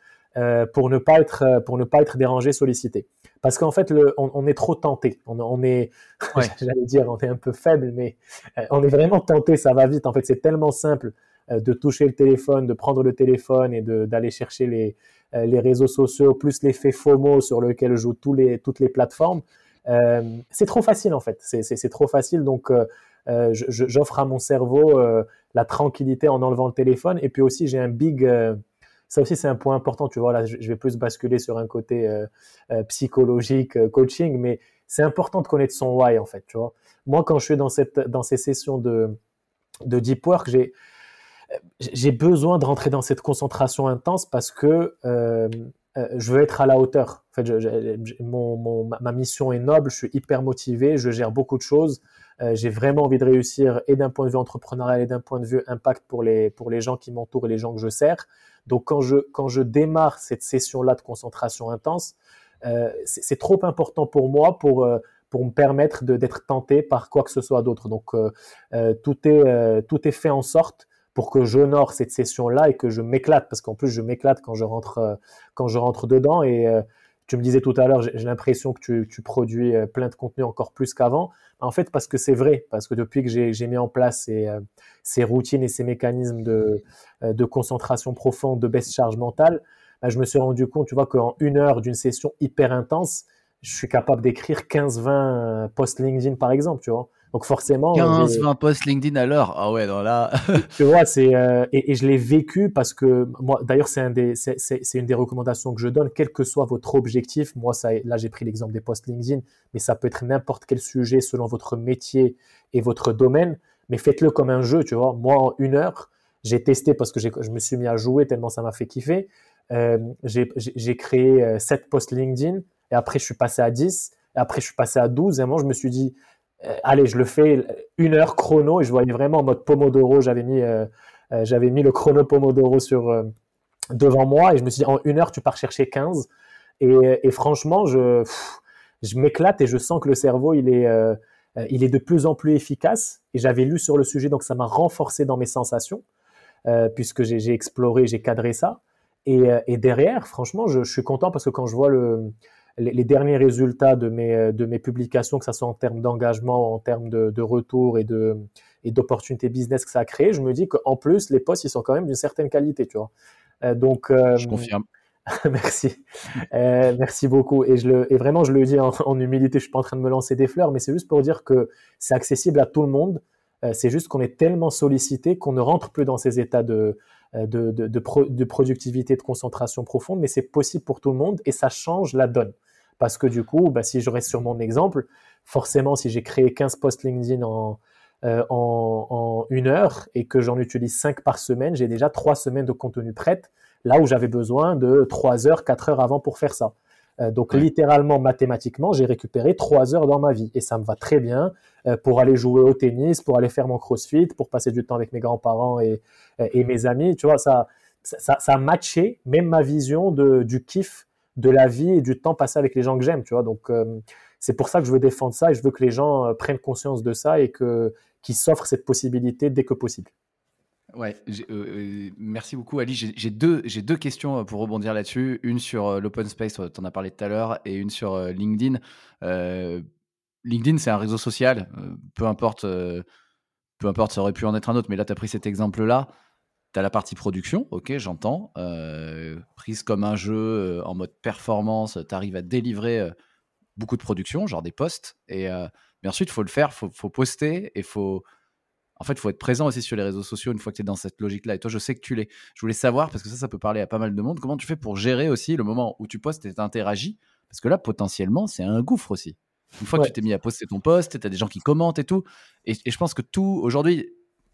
[0.75, 3.07] pour ne pas être pour ne pas être dérangé, sollicité.
[3.41, 5.21] Parce qu'en fait, le, on, est trop tenté.
[5.27, 5.91] On, on est,
[6.61, 8.17] j'allais dire, on est un peu faible, mais
[8.59, 9.57] euh, on est vraiment tenté.
[9.57, 10.07] Ça va vite.
[10.07, 11.13] En fait, c'est tellement simple
[11.51, 14.97] euh, de toucher le téléphone, de prendre le téléphone et d'aller chercher les, euh,
[15.33, 19.43] les réseaux sociaux, plus l'effet FOMO sur lequel jouent toutes les plateformes.
[19.85, 21.39] c'est trop facile en fait.
[21.41, 22.45] C'est trop facile.
[22.45, 22.73] Donc,
[23.53, 25.01] j'offre à mon cerveau
[25.55, 27.19] la tranquillité en enlevant le téléphone.
[27.23, 28.27] Et puis aussi, j'ai un big
[29.09, 30.09] ça aussi, c'est un point important.
[30.09, 32.27] Tu vois, là, je vais plus basculer sur un côté euh,
[32.71, 36.45] euh, psychologique, euh, coaching, mais c'est important de connaître son why, en fait.
[36.47, 36.75] Tu vois,
[37.07, 39.19] moi, quand je suis dans, cette, dans ces sessions de,
[39.85, 40.73] de deep work, j'ai
[41.81, 46.79] j'ai besoin de rentrer dans cette concentration intense parce que je veux être à la
[46.79, 47.25] hauteur.
[47.33, 47.51] En fait,
[49.01, 52.03] ma mission est noble, je suis hyper motivé, je gère beaucoup de choses.
[52.53, 55.47] j'ai vraiment envie de réussir et d'un point de vue entrepreneurial et d'un point de
[55.47, 58.27] vue impact pour les, pour les gens qui m'entourent et les gens que je sers.
[58.69, 62.15] Donc quand je, quand je démarre cette session-là de concentration intense,
[62.67, 64.99] euh, c'est trop important pour moi pour, euh,
[65.31, 67.89] pour me permettre d'être tenté par quoi que ce soit d'autre.
[67.89, 70.88] Donc euh, tout, est, tout est fait en sorte
[71.19, 74.55] pour que j'honore cette session-là et que je m'éclate, parce qu'en plus je m'éclate quand
[74.55, 75.19] je rentre
[75.55, 76.69] quand je rentre dedans et
[77.27, 80.71] tu me disais tout à l'heure, j'ai l'impression que tu, produis plein de contenu encore
[80.71, 81.33] plus qu'avant.
[81.59, 84.31] En fait, parce que c'est vrai, parce que depuis que j'ai mis en place
[85.03, 86.85] ces, routines et ces mécanismes de,
[87.23, 89.61] de concentration profonde, de baisse charge mentale,
[90.01, 93.25] bah, je me suis rendu compte, tu vois, qu'en une heure d'une session hyper intense,
[93.61, 97.09] je suis capable d'écrire 15-20 posts LinkedIn, par exemple, tu vois.
[97.33, 97.93] Donc forcément.
[97.95, 99.55] 15, 20 posts LinkedIn à l'heure.
[99.57, 100.31] Ah ouais, non là.
[100.77, 104.35] tu vois, c'est euh, et, je l'ai vécu parce que moi, d'ailleurs, c'est un des,
[104.35, 107.55] c'est une des recommandations que je donne, quel que soit votre objectif.
[107.57, 109.41] Moi, ça, là, j'ai pris l'exemple des posts LinkedIn,
[109.75, 112.37] mais ça peut être n'importe quel sujet selon votre métier
[112.73, 113.59] et votre domaine.
[113.89, 115.13] Mais faites-le comme un jeu, tu vois.
[115.15, 116.11] Moi, en une heure,
[116.45, 119.29] j'ai testé parce que je me suis mis à jouer tellement ça m'a fait kiffer.
[119.71, 122.61] Euh, j'ai créé 7 euh, posts LinkedIn
[122.91, 124.13] et après, je suis passé à 10.
[124.37, 125.39] Et après, je suis passé à 12.
[125.39, 126.15] Et à un moment, je me suis dit,
[126.83, 127.67] allez, je le fais
[127.99, 130.21] une heure chrono et je voyais vraiment en mode Pomodoro.
[130.21, 130.87] J'avais mis, euh,
[131.33, 133.25] euh, j'avais mis le chrono Pomodoro sur,
[133.91, 136.29] devant moi et je me suis dit, en une heure, tu pars chercher 15.
[136.81, 138.23] Et, franchement, je,
[139.03, 140.87] je m'éclate et je sens que le cerveau, il est,
[141.71, 143.23] il est de plus en plus efficace.
[143.35, 146.03] Et j'avais lu sur le sujet, donc ça m'a renforcé dans mes sensations,
[146.95, 148.81] puisque j'ai exploré, j'ai cadré ça.
[149.27, 152.33] Et, derrière, franchement, je, suis content parce que quand je vois le,
[152.79, 156.79] les, derniers résultats de mes, de mes publications, que ce soit en termes d'engagement, en
[156.79, 158.37] termes de, de retour et de
[158.85, 161.71] et d'opportunités business que ça a créé, je me dis qu'en plus, les posts, ils
[161.71, 163.11] sont quand même d'une certaine qualité, tu vois.
[163.65, 164.85] Euh, donc, euh, je confirme.
[165.45, 166.05] merci.
[166.55, 167.65] Euh, merci beaucoup.
[167.65, 169.97] Et, je le, et vraiment, je le dis en, humilité, je suis pas en train
[169.97, 172.83] de me lancer des fleurs, mais c'est juste pour dire que c'est accessible à tout
[172.83, 173.21] le monde.
[173.73, 176.97] c'est juste qu'on est tellement sollicité qu'on ne rentre plus dans ces états de,
[177.35, 181.43] de, de, de, de productivité, de concentration profonde, mais c'est possible pour tout le monde
[181.45, 182.53] et ça change la donne.
[182.99, 185.07] Parce que du coup, bah, si je reste sur mon exemple,
[185.45, 187.79] forcément, si j'ai créé 15 posts LinkedIn en,
[188.25, 192.67] euh, en, une heure et que j'en utilise 5 par semaine, j'ai déjà 3 semaines
[192.67, 193.51] de contenu prête,
[193.85, 196.75] là où j'avais besoin de 3 heures, 4 heures avant pour faire ça.
[197.21, 200.97] Euh, donc littéralement, mathématiquement, j'ai récupéré 3 heures dans ma vie et ça me va
[200.97, 201.53] très bien
[201.87, 204.97] euh, pour aller jouer au tennis, pour aller faire mon crossfit, pour passer du temps
[204.97, 206.03] avec mes grands-parents et,
[206.39, 207.15] et mes amis.
[207.15, 207.69] Tu vois, ça,
[208.03, 211.08] ça, ça a matché même ma vision de, du kiff
[211.39, 213.43] de la vie et du temps passé avec les gens que j'aime, tu vois.
[213.43, 214.01] Donc, euh,
[214.41, 216.35] c'est pour ça que je veux défendre ça et je veux que les gens euh,
[216.35, 220.11] prennent conscience de ça et qu'ils s'offrent cette possibilité dès que possible.
[220.95, 221.17] Ouais,
[221.51, 222.95] euh, merci beaucoup Ali.
[222.95, 225.39] J'ai deux, deux questions pour rebondir là-dessus.
[225.43, 228.79] Une sur l'open space, tu en as parlé tout à l'heure, et une sur LinkedIn.
[230.45, 231.69] LinkedIn, c'est un réseau social.
[232.15, 235.15] peu importe, peu importe, ça aurait pu en être un autre, mais là, tu as
[235.15, 236.09] pris cet exemple-là.
[236.73, 238.53] Tu as la partie production, ok, j'entends.
[238.59, 243.11] Euh, prise comme un jeu euh, en mode performance, tu arrives à délivrer euh,
[243.77, 245.17] beaucoup de production, genre des posts.
[245.29, 245.49] Et,
[246.03, 248.23] mais ensuite, il faut le faire, il faut, poster et faut.
[249.01, 250.83] En fait, il faut être présent aussi sur les réseaux sociaux une fois que tu
[250.83, 251.55] es dans cette logique-là.
[251.55, 252.29] Et toi, je sais que tu l'es.
[252.55, 254.57] Je voulais savoir, parce que ça, ça peut parler à pas mal de monde, comment
[254.57, 257.69] tu fais pour gérer aussi le moment où tu postes et tu interagis Parce que
[257.69, 259.37] là, potentiellement, c'est un gouffre aussi.
[259.81, 261.61] Une fois que tu t'es mis à poster ton post, tu as des gens qui
[261.61, 262.25] commentent et tout.
[262.65, 264.09] Et, et je pense que tout, aujourd'hui,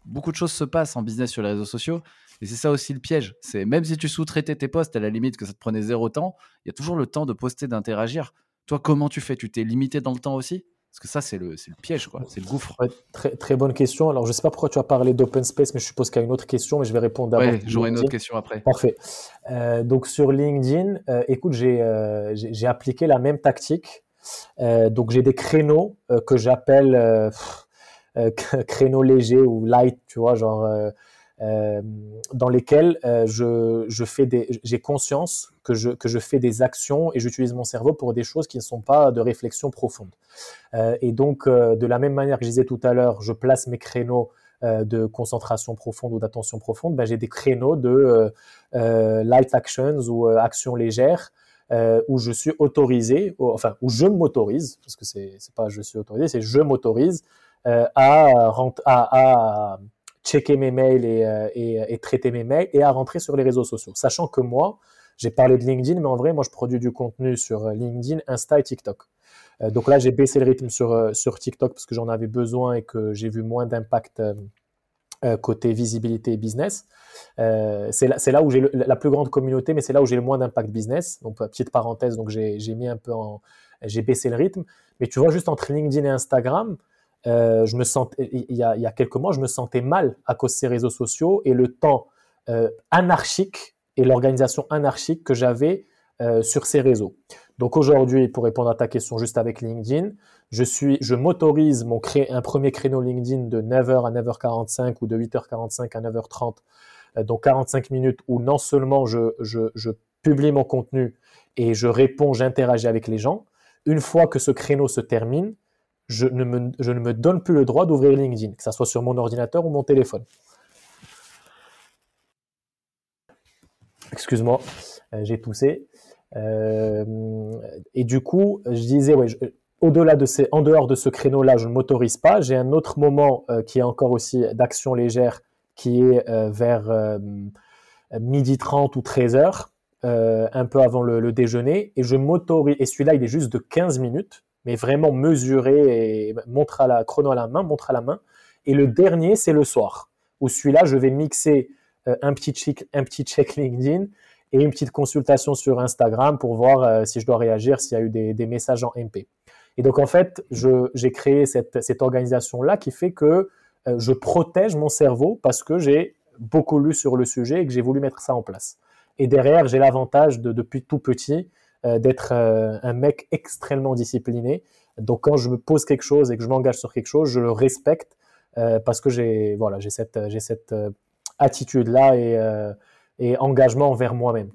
[0.05, 2.01] beaucoup de choses se passent en business sur les réseaux sociaux.
[2.41, 3.35] Et c'est ça aussi le piège.
[3.41, 6.09] C'est même si tu sous-traitais tes posts à la limite que ça te prenait zéro
[6.09, 8.33] temps, il y a toujours le temps de poster, d'interagir.
[8.65, 9.35] Toi, comment tu fais?
[9.35, 10.65] Tu t'es limité dans le temps aussi?
[10.95, 12.21] Parce que ça, c'est le, le piège, quoi.
[12.25, 12.73] C'est le gouffre.
[13.11, 14.09] très, très bonne question.
[14.09, 16.21] Alors, je ne sais pas pourquoi tu as parlé d'open space, mais je suppose qu'il
[16.21, 17.53] y a une autre question, mais je vais répondre d'abord.
[17.53, 18.61] Oui, j'aurai une autre question après.
[18.61, 18.95] Parfait.
[19.51, 24.05] Euh, donc, sur LinkedIn, euh, écoute, euh, j'ai appliqué la même tactique.
[24.57, 27.29] donc, j'ai des créneaux que j'appelle
[28.67, 30.89] créneaux légers ou light, tu vois, genre euh,
[31.41, 31.81] euh,
[32.33, 37.11] dans lesquels je, je, fais des, j'ai conscience que je, que je fais des actions
[37.13, 40.11] et j'utilise mon cerveau pour des choses qui ne sont pas de réflexion profonde.
[41.01, 43.77] et donc, de la même manière que je disais tout à l'heure, je place mes
[43.77, 44.29] créneaux
[44.61, 48.31] de concentration profonde ou d'attention profonde, ben, j'ai des créneaux de
[48.73, 51.33] light actions ou actions légères
[52.07, 56.29] où je suis autorisé, enfin où je m'autorise, parce que c'est pas je suis autorisé,
[56.29, 57.23] c'est je m'autorise
[57.67, 59.79] euh, à,
[60.23, 63.93] checker mes mails euh, et, traiter mes mails et à rentrer sur les réseaux sociaux.
[63.95, 64.79] Sachant que moi,
[65.17, 68.59] j'ai parlé de LinkedIn, mais en vrai, moi, je produis du contenu sur LinkedIn, Insta
[68.59, 69.03] et TikTok.
[69.61, 72.81] Euh, donc là, j'ai baissé le rythme sur, TikTok parce que j'en avais besoin et
[72.83, 74.21] que j'ai vu moins d'impact
[75.41, 76.85] côté visibilité et business.
[77.37, 80.37] c'est là, où j'ai la plus grande communauté, mais c'est là où j'ai le moins
[80.37, 81.19] d'impact business.
[81.23, 83.11] Donc, petite parenthèse, donc j'ai mis un peu.
[83.81, 84.65] J'ai baissé le rythme.
[84.99, 86.77] Mais tu vois, juste entre LinkedIn et Instagram,
[87.27, 87.65] euh,
[88.19, 91.41] il y, a, quelques mois, je me sentais mal à cause de ces réseaux sociaux
[91.45, 92.07] et le temps
[92.49, 95.85] euh, anarchique et l'organisation anarchique que j'avais
[96.21, 97.15] euh, sur ces réseaux.
[97.57, 100.11] Donc aujourd'hui, pour répondre à ta question juste avec LinkedIn,
[100.51, 105.17] je suis, je m'autorise mon un premier créneau LinkedIn de 9h à 9h45 ou de
[105.17, 106.57] 8h45 à 9h30,
[107.23, 111.15] donc 45 minutes où non seulement je publie mon contenu
[111.57, 113.45] et je réponds, j'interagis avec les gens.
[113.85, 115.55] Une fois que ce créneau se termine,
[116.07, 119.65] je ne me, donne plus le droit d'ouvrir LinkedIn, que ce soit sur mon ordinateur
[119.65, 120.23] ou mon téléphone.
[124.11, 124.59] Excuse-moi,
[125.13, 125.87] euh, j'ai toussé.
[126.35, 127.51] Euh,
[127.93, 129.27] et du coup, je disais, ouais,
[129.81, 132.39] au-delà de ces, en dehors de ce créneau-là, je ne m'autorise pas.
[132.39, 135.41] J'ai un autre moment euh, qui est encore aussi d'action légère,
[135.75, 137.19] qui est vers
[138.17, 141.91] midi 30 ou 13 heures, un peu avant le, le déjeuner.
[141.97, 146.35] Et je m'autorise, et celui-là, il est juste de 15 minutes mais vraiment mesuré et
[146.47, 148.19] montre à la chrono à la main, montre à la main.
[148.65, 150.09] Et le dernier, c'est le soir,
[150.41, 151.69] où celui-là, je vais mixer
[152.07, 152.85] euh, un, petit check,
[153.55, 154.05] LinkedIn
[154.51, 158.01] et une petite consultation sur Instagram pour voir euh, si je dois réagir, s'il y
[158.01, 159.27] a eu des, messages en MP.
[159.77, 163.49] Et donc, en fait, j'ai créé cette, cette organisation-là qui fait que
[163.87, 167.73] euh, je protège mon cerveau parce que j'ai beaucoup lu sur le sujet et que
[167.73, 168.77] j'ai voulu mettre ça en place.
[169.17, 171.49] Et derrière, j'ai l'avantage de, depuis tout petit,
[171.99, 174.63] d'être euh, un mec extrêmement discipliné.
[174.97, 177.39] Donc quand je me pose quelque chose et que je m'engage sur quelque chose, je
[177.39, 178.17] le respecte
[178.57, 180.73] euh, parce que j'ai voilà, j'ai cette, j'ai cette
[181.37, 182.39] attitude-là et,
[183.19, 184.49] et engagement envers moi-même.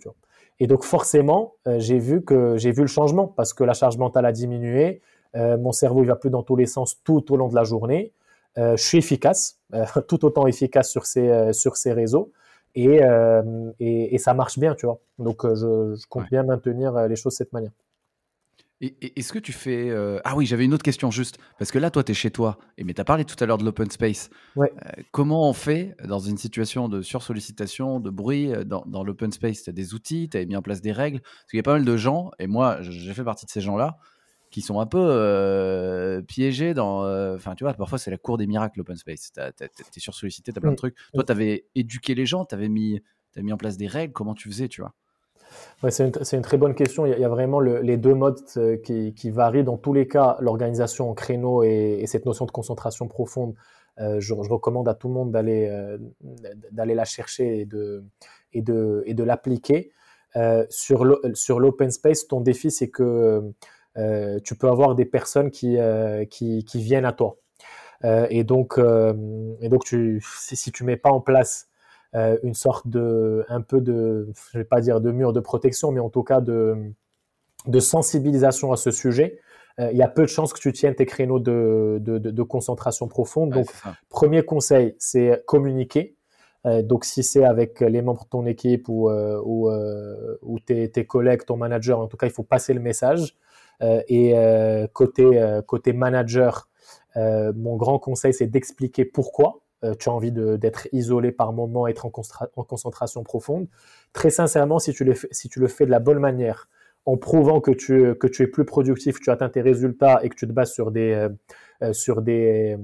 [0.59, 4.25] Et donc forcément, j'ai vu que j'ai vu le changement parce que la charge mentale
[4.25, 5.03] a diminué,
[5.35, 8.13] mon cerveau il va plus dans tous les sens tout au long de la journée.
[8.57, 9.59] je suis efficace,
[10.09, 12.33] tout autant efficace sur ces sur ces réseaux.
[12.77, 15.01] Euh, et, et, ça marche bien, tu vois.
[15.19, 17.73] Donc, euh, je, compte bien maintenir euh, les choses de cette manière.
[18.81, 19.93] Et, est-ce que tu fais.
[20.25, 21.39] Ah oui, j'avais une autre question juste.
[21.59, 22.59] Parce que là, toi, tu es chez toi.
[22.79, 24.31] Et, mais tu as parlé tout à l'heure de l'open space.
[24.57, 24.73] Ouais.
[25.11, 29.65] comment on fait dans une situation de sursollicitation, de bruit dans, dans l'open space?
[29.65, 31.21] Tu as des outils, tu as mis en place des règles?
[31.21, 33.61] Parce qu'il y a pas mal de gens, et moi, j'ai fait partie de ces
[33.61, 33.99] gens-là,
[34.51, 37.05] qui sont un peu euh, piégés dans.
[37.05, 39.33] Euh, enfin, tu vois, parfois c'est la cour des miracles, l'open space.
[39.33, 40.79] Tu es sursollicité, tu as plein de mm.
[40.79, 40.97] trucs.
[41.15, 43.01] Toi, tu avais éduqué les gens, tu avais mis,
[43.37, 44.13] as mis en place des règles.
[44.13, 44.93] Comment tu faisais, tu vois?
[45.83, 47.07] Ouais, c'est une, une, très bonne question.
[47.07, 49.65] Il y a, vraiment les deux modes euh, qui, qui, varient.
[49.65, 53.55] Dans tous les cas, l'organisation en créneau et, cette notion de concentration profonde,
[53.99, 55.69] je, je, recommande à tout le monde d'aller
[56.73, 58.03] d'aller la chercher et de,
[58.53, 59.93] et de, et de l'appliquer.
[60.71, 63.53] sur l'open space, ton défi, c'est que
[63.97, 67.37] tu peux avoir des personnes qui, euh, qui, qui, viennent à toi.
[68.05, 71.69] Euh, et donc, et donc tu, si, si tu mets pas en place
[72.15, 76.01] une sorte de, un peu de, je vais pas dire de mur de protection, mais
[76.01, 76.93] en tout cas de,
[77.67, 79.39] de sensibilisation à ce sujet,
[79.79, 83.09] il y a peu de chances que tu tiennes tes créneaux de, de, de, concentration
[83.09, 83.51] profonde.
[83.51, 83.69] donc,
[84.09, 86.17] premier conseil, c'est communiquer.
[86.65, 89.71] donc, si c'est avec les membres de ton équipe ou, ou,
[90.43, 93.37] ou tes, tes, collègues, ton manager, en tout cas, il faut passer le message.
[93.83, 96.69] Euh, et euh, côté, euh, côté manager,
[97.17, 99.61] mon grand conseil, c'est d'expliquer pourquoi
[99.99, 102.13] tu as envie d'être isolé par moment, être en,
[102.57, 103.67] en, concentration profonde.
[104.13, 106.69] Très sincèrement, si tu, le fais, si tu le fais de la bonne manière,
[107.07, 110.29] en prouvant que tu, que tu es plus productif, que tu atteins tes résultats et
[110.29, 111.27] que tu te bases sur des,
[111.91, 112.77] sur des,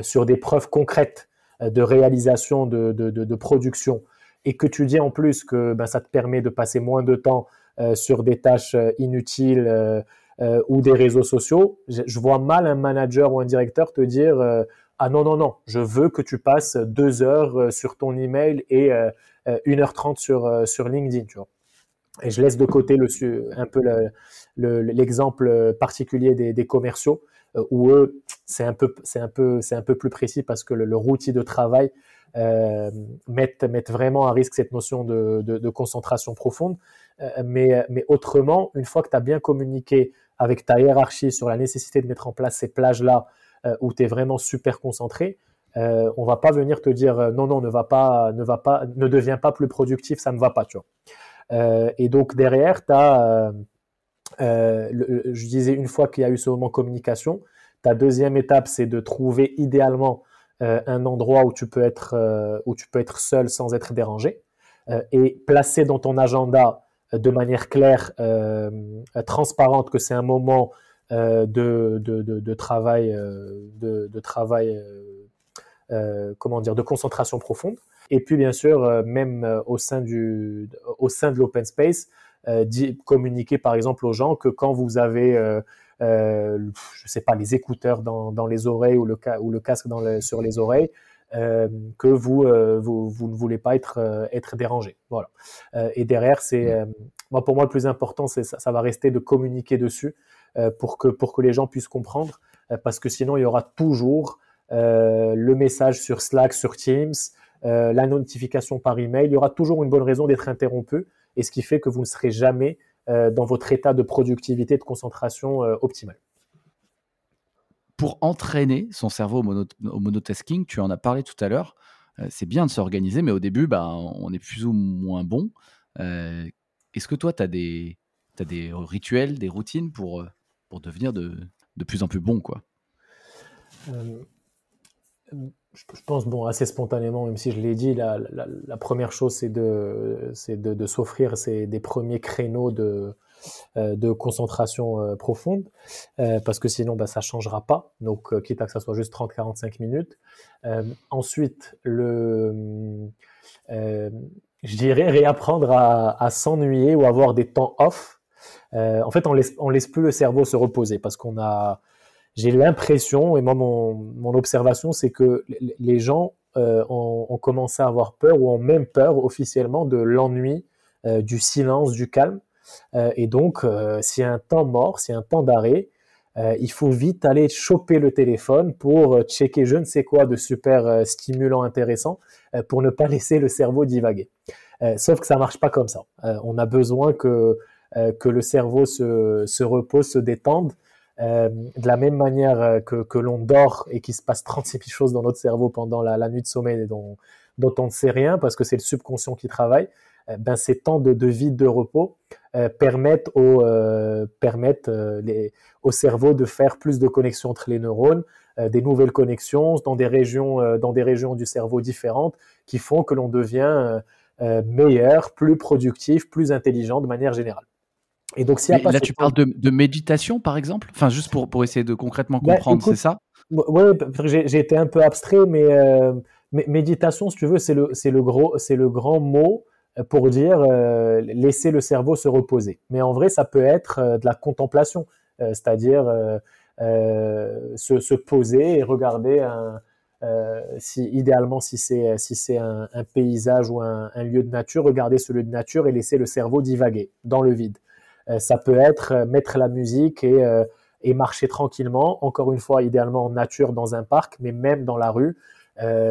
[0.00, 1.28] sur des preuves concrètes
[1.60, 4.02] de réalisation, de, de, de, production,
[4.44, 7.14] et que tu dis en plus que ben, ça te permet de passer moins de
[7.14, 7.46] temps
[7.94, 10.04] sur des tâches inutiles,
[10.42, 14.40] euh, ou des réseaux sociaux, je, vois mal un manager ou un directeur te dire
[14.40, 14.64] euh,
[14.98, 18.64] ah non non non, je veux que tu passes deux heures euh, sur ton email
[18.70, 18.90] et
[19.46, 21.26] 1h30 sur sur LinkedIn.
[22.22, 23.06] Et je laisse de côté le,
[23.54, 23.82] un peu
[24.56, 27.20] l'exemple particulier des, commerciaux
[27.70, 30.72] où eux c'est un peu c'est un peu c'est un peu plus précis parce que
[30.72, 31.92] le, leur outil de travail
[32.38, 32.90] euh,
[33.28, 36.78] mettent, vraiment à risque cette notion de concentration profonde.
[37.44, 41.56] mais, mais autrement, une fois que tu as bien communiqué avec ta hiérarchie sur la
[41.56, 43.26] nécessité de mettre en place ces plages-là
[43.66, 45.38] euh, où tu es vraiment super concentré,
[45.76, 48.58] euh, on va pas venir te dire euh, non, non, ne va pas, ne va
[48.58, 50.86] pas, ne deviens pas plus productif, ça ne va pas, tu vois.
[51.52, 53.52] Euh, et donc derrière, tu as,
[54.38, 57.42] je disais une fois qu'il y a eu ce moment communication,
[57.82, 60.22] ta deuxième étape, c'est de trouver idéalement
[60.60, 64.42] un endroit où tu peux être, où tu peux être seul sans être dérangé
[65.10, 68.70] et placer dans ton agenda de manière claire, euh,
[69.26, 70.72] transparente, que c'est un moment
[71.12, 73.12] euh, de, de, travail,
[73.80, 74.80] de, travail
[75.90, 77.76] euh, comment dire, de concentration profonde.
[78.10, 82.08] Et puis, bien sûr, même au sein, du, au sein de l'open space,
[83.04, 85.62] communiquer par exemple aux gens que quand vous avez
[86.02, 86.58] euh,
[86.94, 89.86] je sais pas, les écouteurs dans, les oreilles ou le, ou le casque
[90.20, 90.90] sur les oreilles,
[91.34, 94.96] euh, que vous, euh, vous, vous, ne voulez pas être, euh, être dérangé.
[95.10, 95.30] Voilà.
[95.94, 96.74] et derrière, c'est
[97.30, 100.14] moi pour moi le plus important, c'est ça, ça, va rester de communiquer dessus
[100.78, 102.40] pour que pour que les gens puissent comprendre,
[102.84, 104.38] parce que sinon il y aura toujours
[104.70, 107.12] le message sur Slack, sur Teams,
[107.62, 109.26] la notification par email.
[109.26, 111.06] Il y aura toujours une bonne raison d'être interrompu
[111.36, 112.78] et ce qui fait que vous ne serez jamais
[113.08, 116.18] dans votre état de productivité, de concentration optimale
[118.00, 121.76] pour entraîner son cerveau au, monotasking, tu en as parlé tout à l'heure,
[122.30, 125.50] c'est bien de s'organiser, mais au début, bah, on est plus ou moins bon.
[125.98, 130.24] Est-ce que toi, tu as as des rituels, des routines pour,
[130.70, 131.46] pour devenir de,
[131.76, 132.62] de plus en plus bon quoi?
[135.74, 138.18] Je pense, bon, assez spontanément, même si je l'ai dit, la,
[138.66, 143.12] la, première chose, c'est de, de, de s'offrir des premiers créneaux de, euh,
[143.76, 145.64] de concentration euh, profonde,
[146.18, 147.92] euh, parce que sinon, bah, ça changera pas.
[148.00, 150.18] Donc, quitte à que ça soit juste 30-45 minutes.
[151.10, 153.10] ensuite, le,
[153.68, 158.20] je dirais réapprendre à, s'ennuyer ou avoir des temps off.
[158.72, 161.80] en fait, on laisse, laisse plus le cerveau se reposer parce qu'on a
[162.36, 165.44] j'ai l'impression, et moi mon, mon observation, c'est que
[165.80, 170.66] les gens euh, ont, commencé à avoir peur ou ont même peur officiellement de l'ennui,
[171.06, 172.40] euh, du silence, du calme.
[172.94, 175.88] Euh, et donc, euh, a un temps mort, a un temps d'arrêt,
[176.36, 180.36] euh, il faut vite aller choper le téléphone pour checker je ne sais quoi de
[180.36, 182.20] super stimulant, intéressant,
[182.68, 184.30] pour ne pas laisser le cerveau divaguer.
[184.96, 186.04] sauf que ça marche pas comme ça.
[186.44, 187.58] on a besoin que,
[188.20, 190.72] que le cerveau se, se repose, se détende,
[191.18, 195.12] de la même manière que, que l'on dort et qu'il se passe 36 000 choses
[195.12, 197.16] dans notre cerveau pendant la, nuit de sommeil dont,
[197.58, 199.88] on ne sait rien parce que c'est le subconscient qui travaille,
[200.38, 202.16] ben ces temps de, de vide, de repos
[202.54, 205.52] euh, permettent, au, euh, permettent les,
[205.82, 208.24] au cerveau de faire plus de connexions entre les neurones,
[208.58, 213.14] des nouvelles connexions dans des régions, dans des régions du cerveau différentes qui font que
[213.14, 214.02] l'on devient
[214.66, 217.64] meilleur, plus productif, plus intelligent de manière générale.
[218.36, 220.88] Et donc, si là, tu parles de, méditation, par exemple?
[220.94, 223.18] Enfin, juste pour, pour essayer de concrètement bah, comprendre, c'est ça?
[223.50, 223.82] Oui,
[224.24, 226.12] j'ai été un peu abstrait, mais, euh,
[226.52, 229.64] méditation, si tu veux, c'est le, le, gros, le grand mot
[230.08, 232.78] pour dire euh, laisser le cerveau se reposer.
[232.90, 235.06] Mais en vrai, ça peut être euh, de la contemplation,
[235.38, 236.04] c'est-à-dire
[236.78, 239.42] se, se, poser et regarder
[240.98, 245.42] idéalement, si c'est si c'est un, paysage ou un, lieu de nature, regarder ce lieu
[245.42, 247.78] de nature et laisser le cerveau divaguer dans le vide.
[248.30, 250.64] Euh, ça peut être euh, mettre la musique et, euh,
[251.02, 254.96] et marcher tranquillement, encore une fois, idéalement en nature dans un parc, mais même dans
[254.96, 255.36] la rue,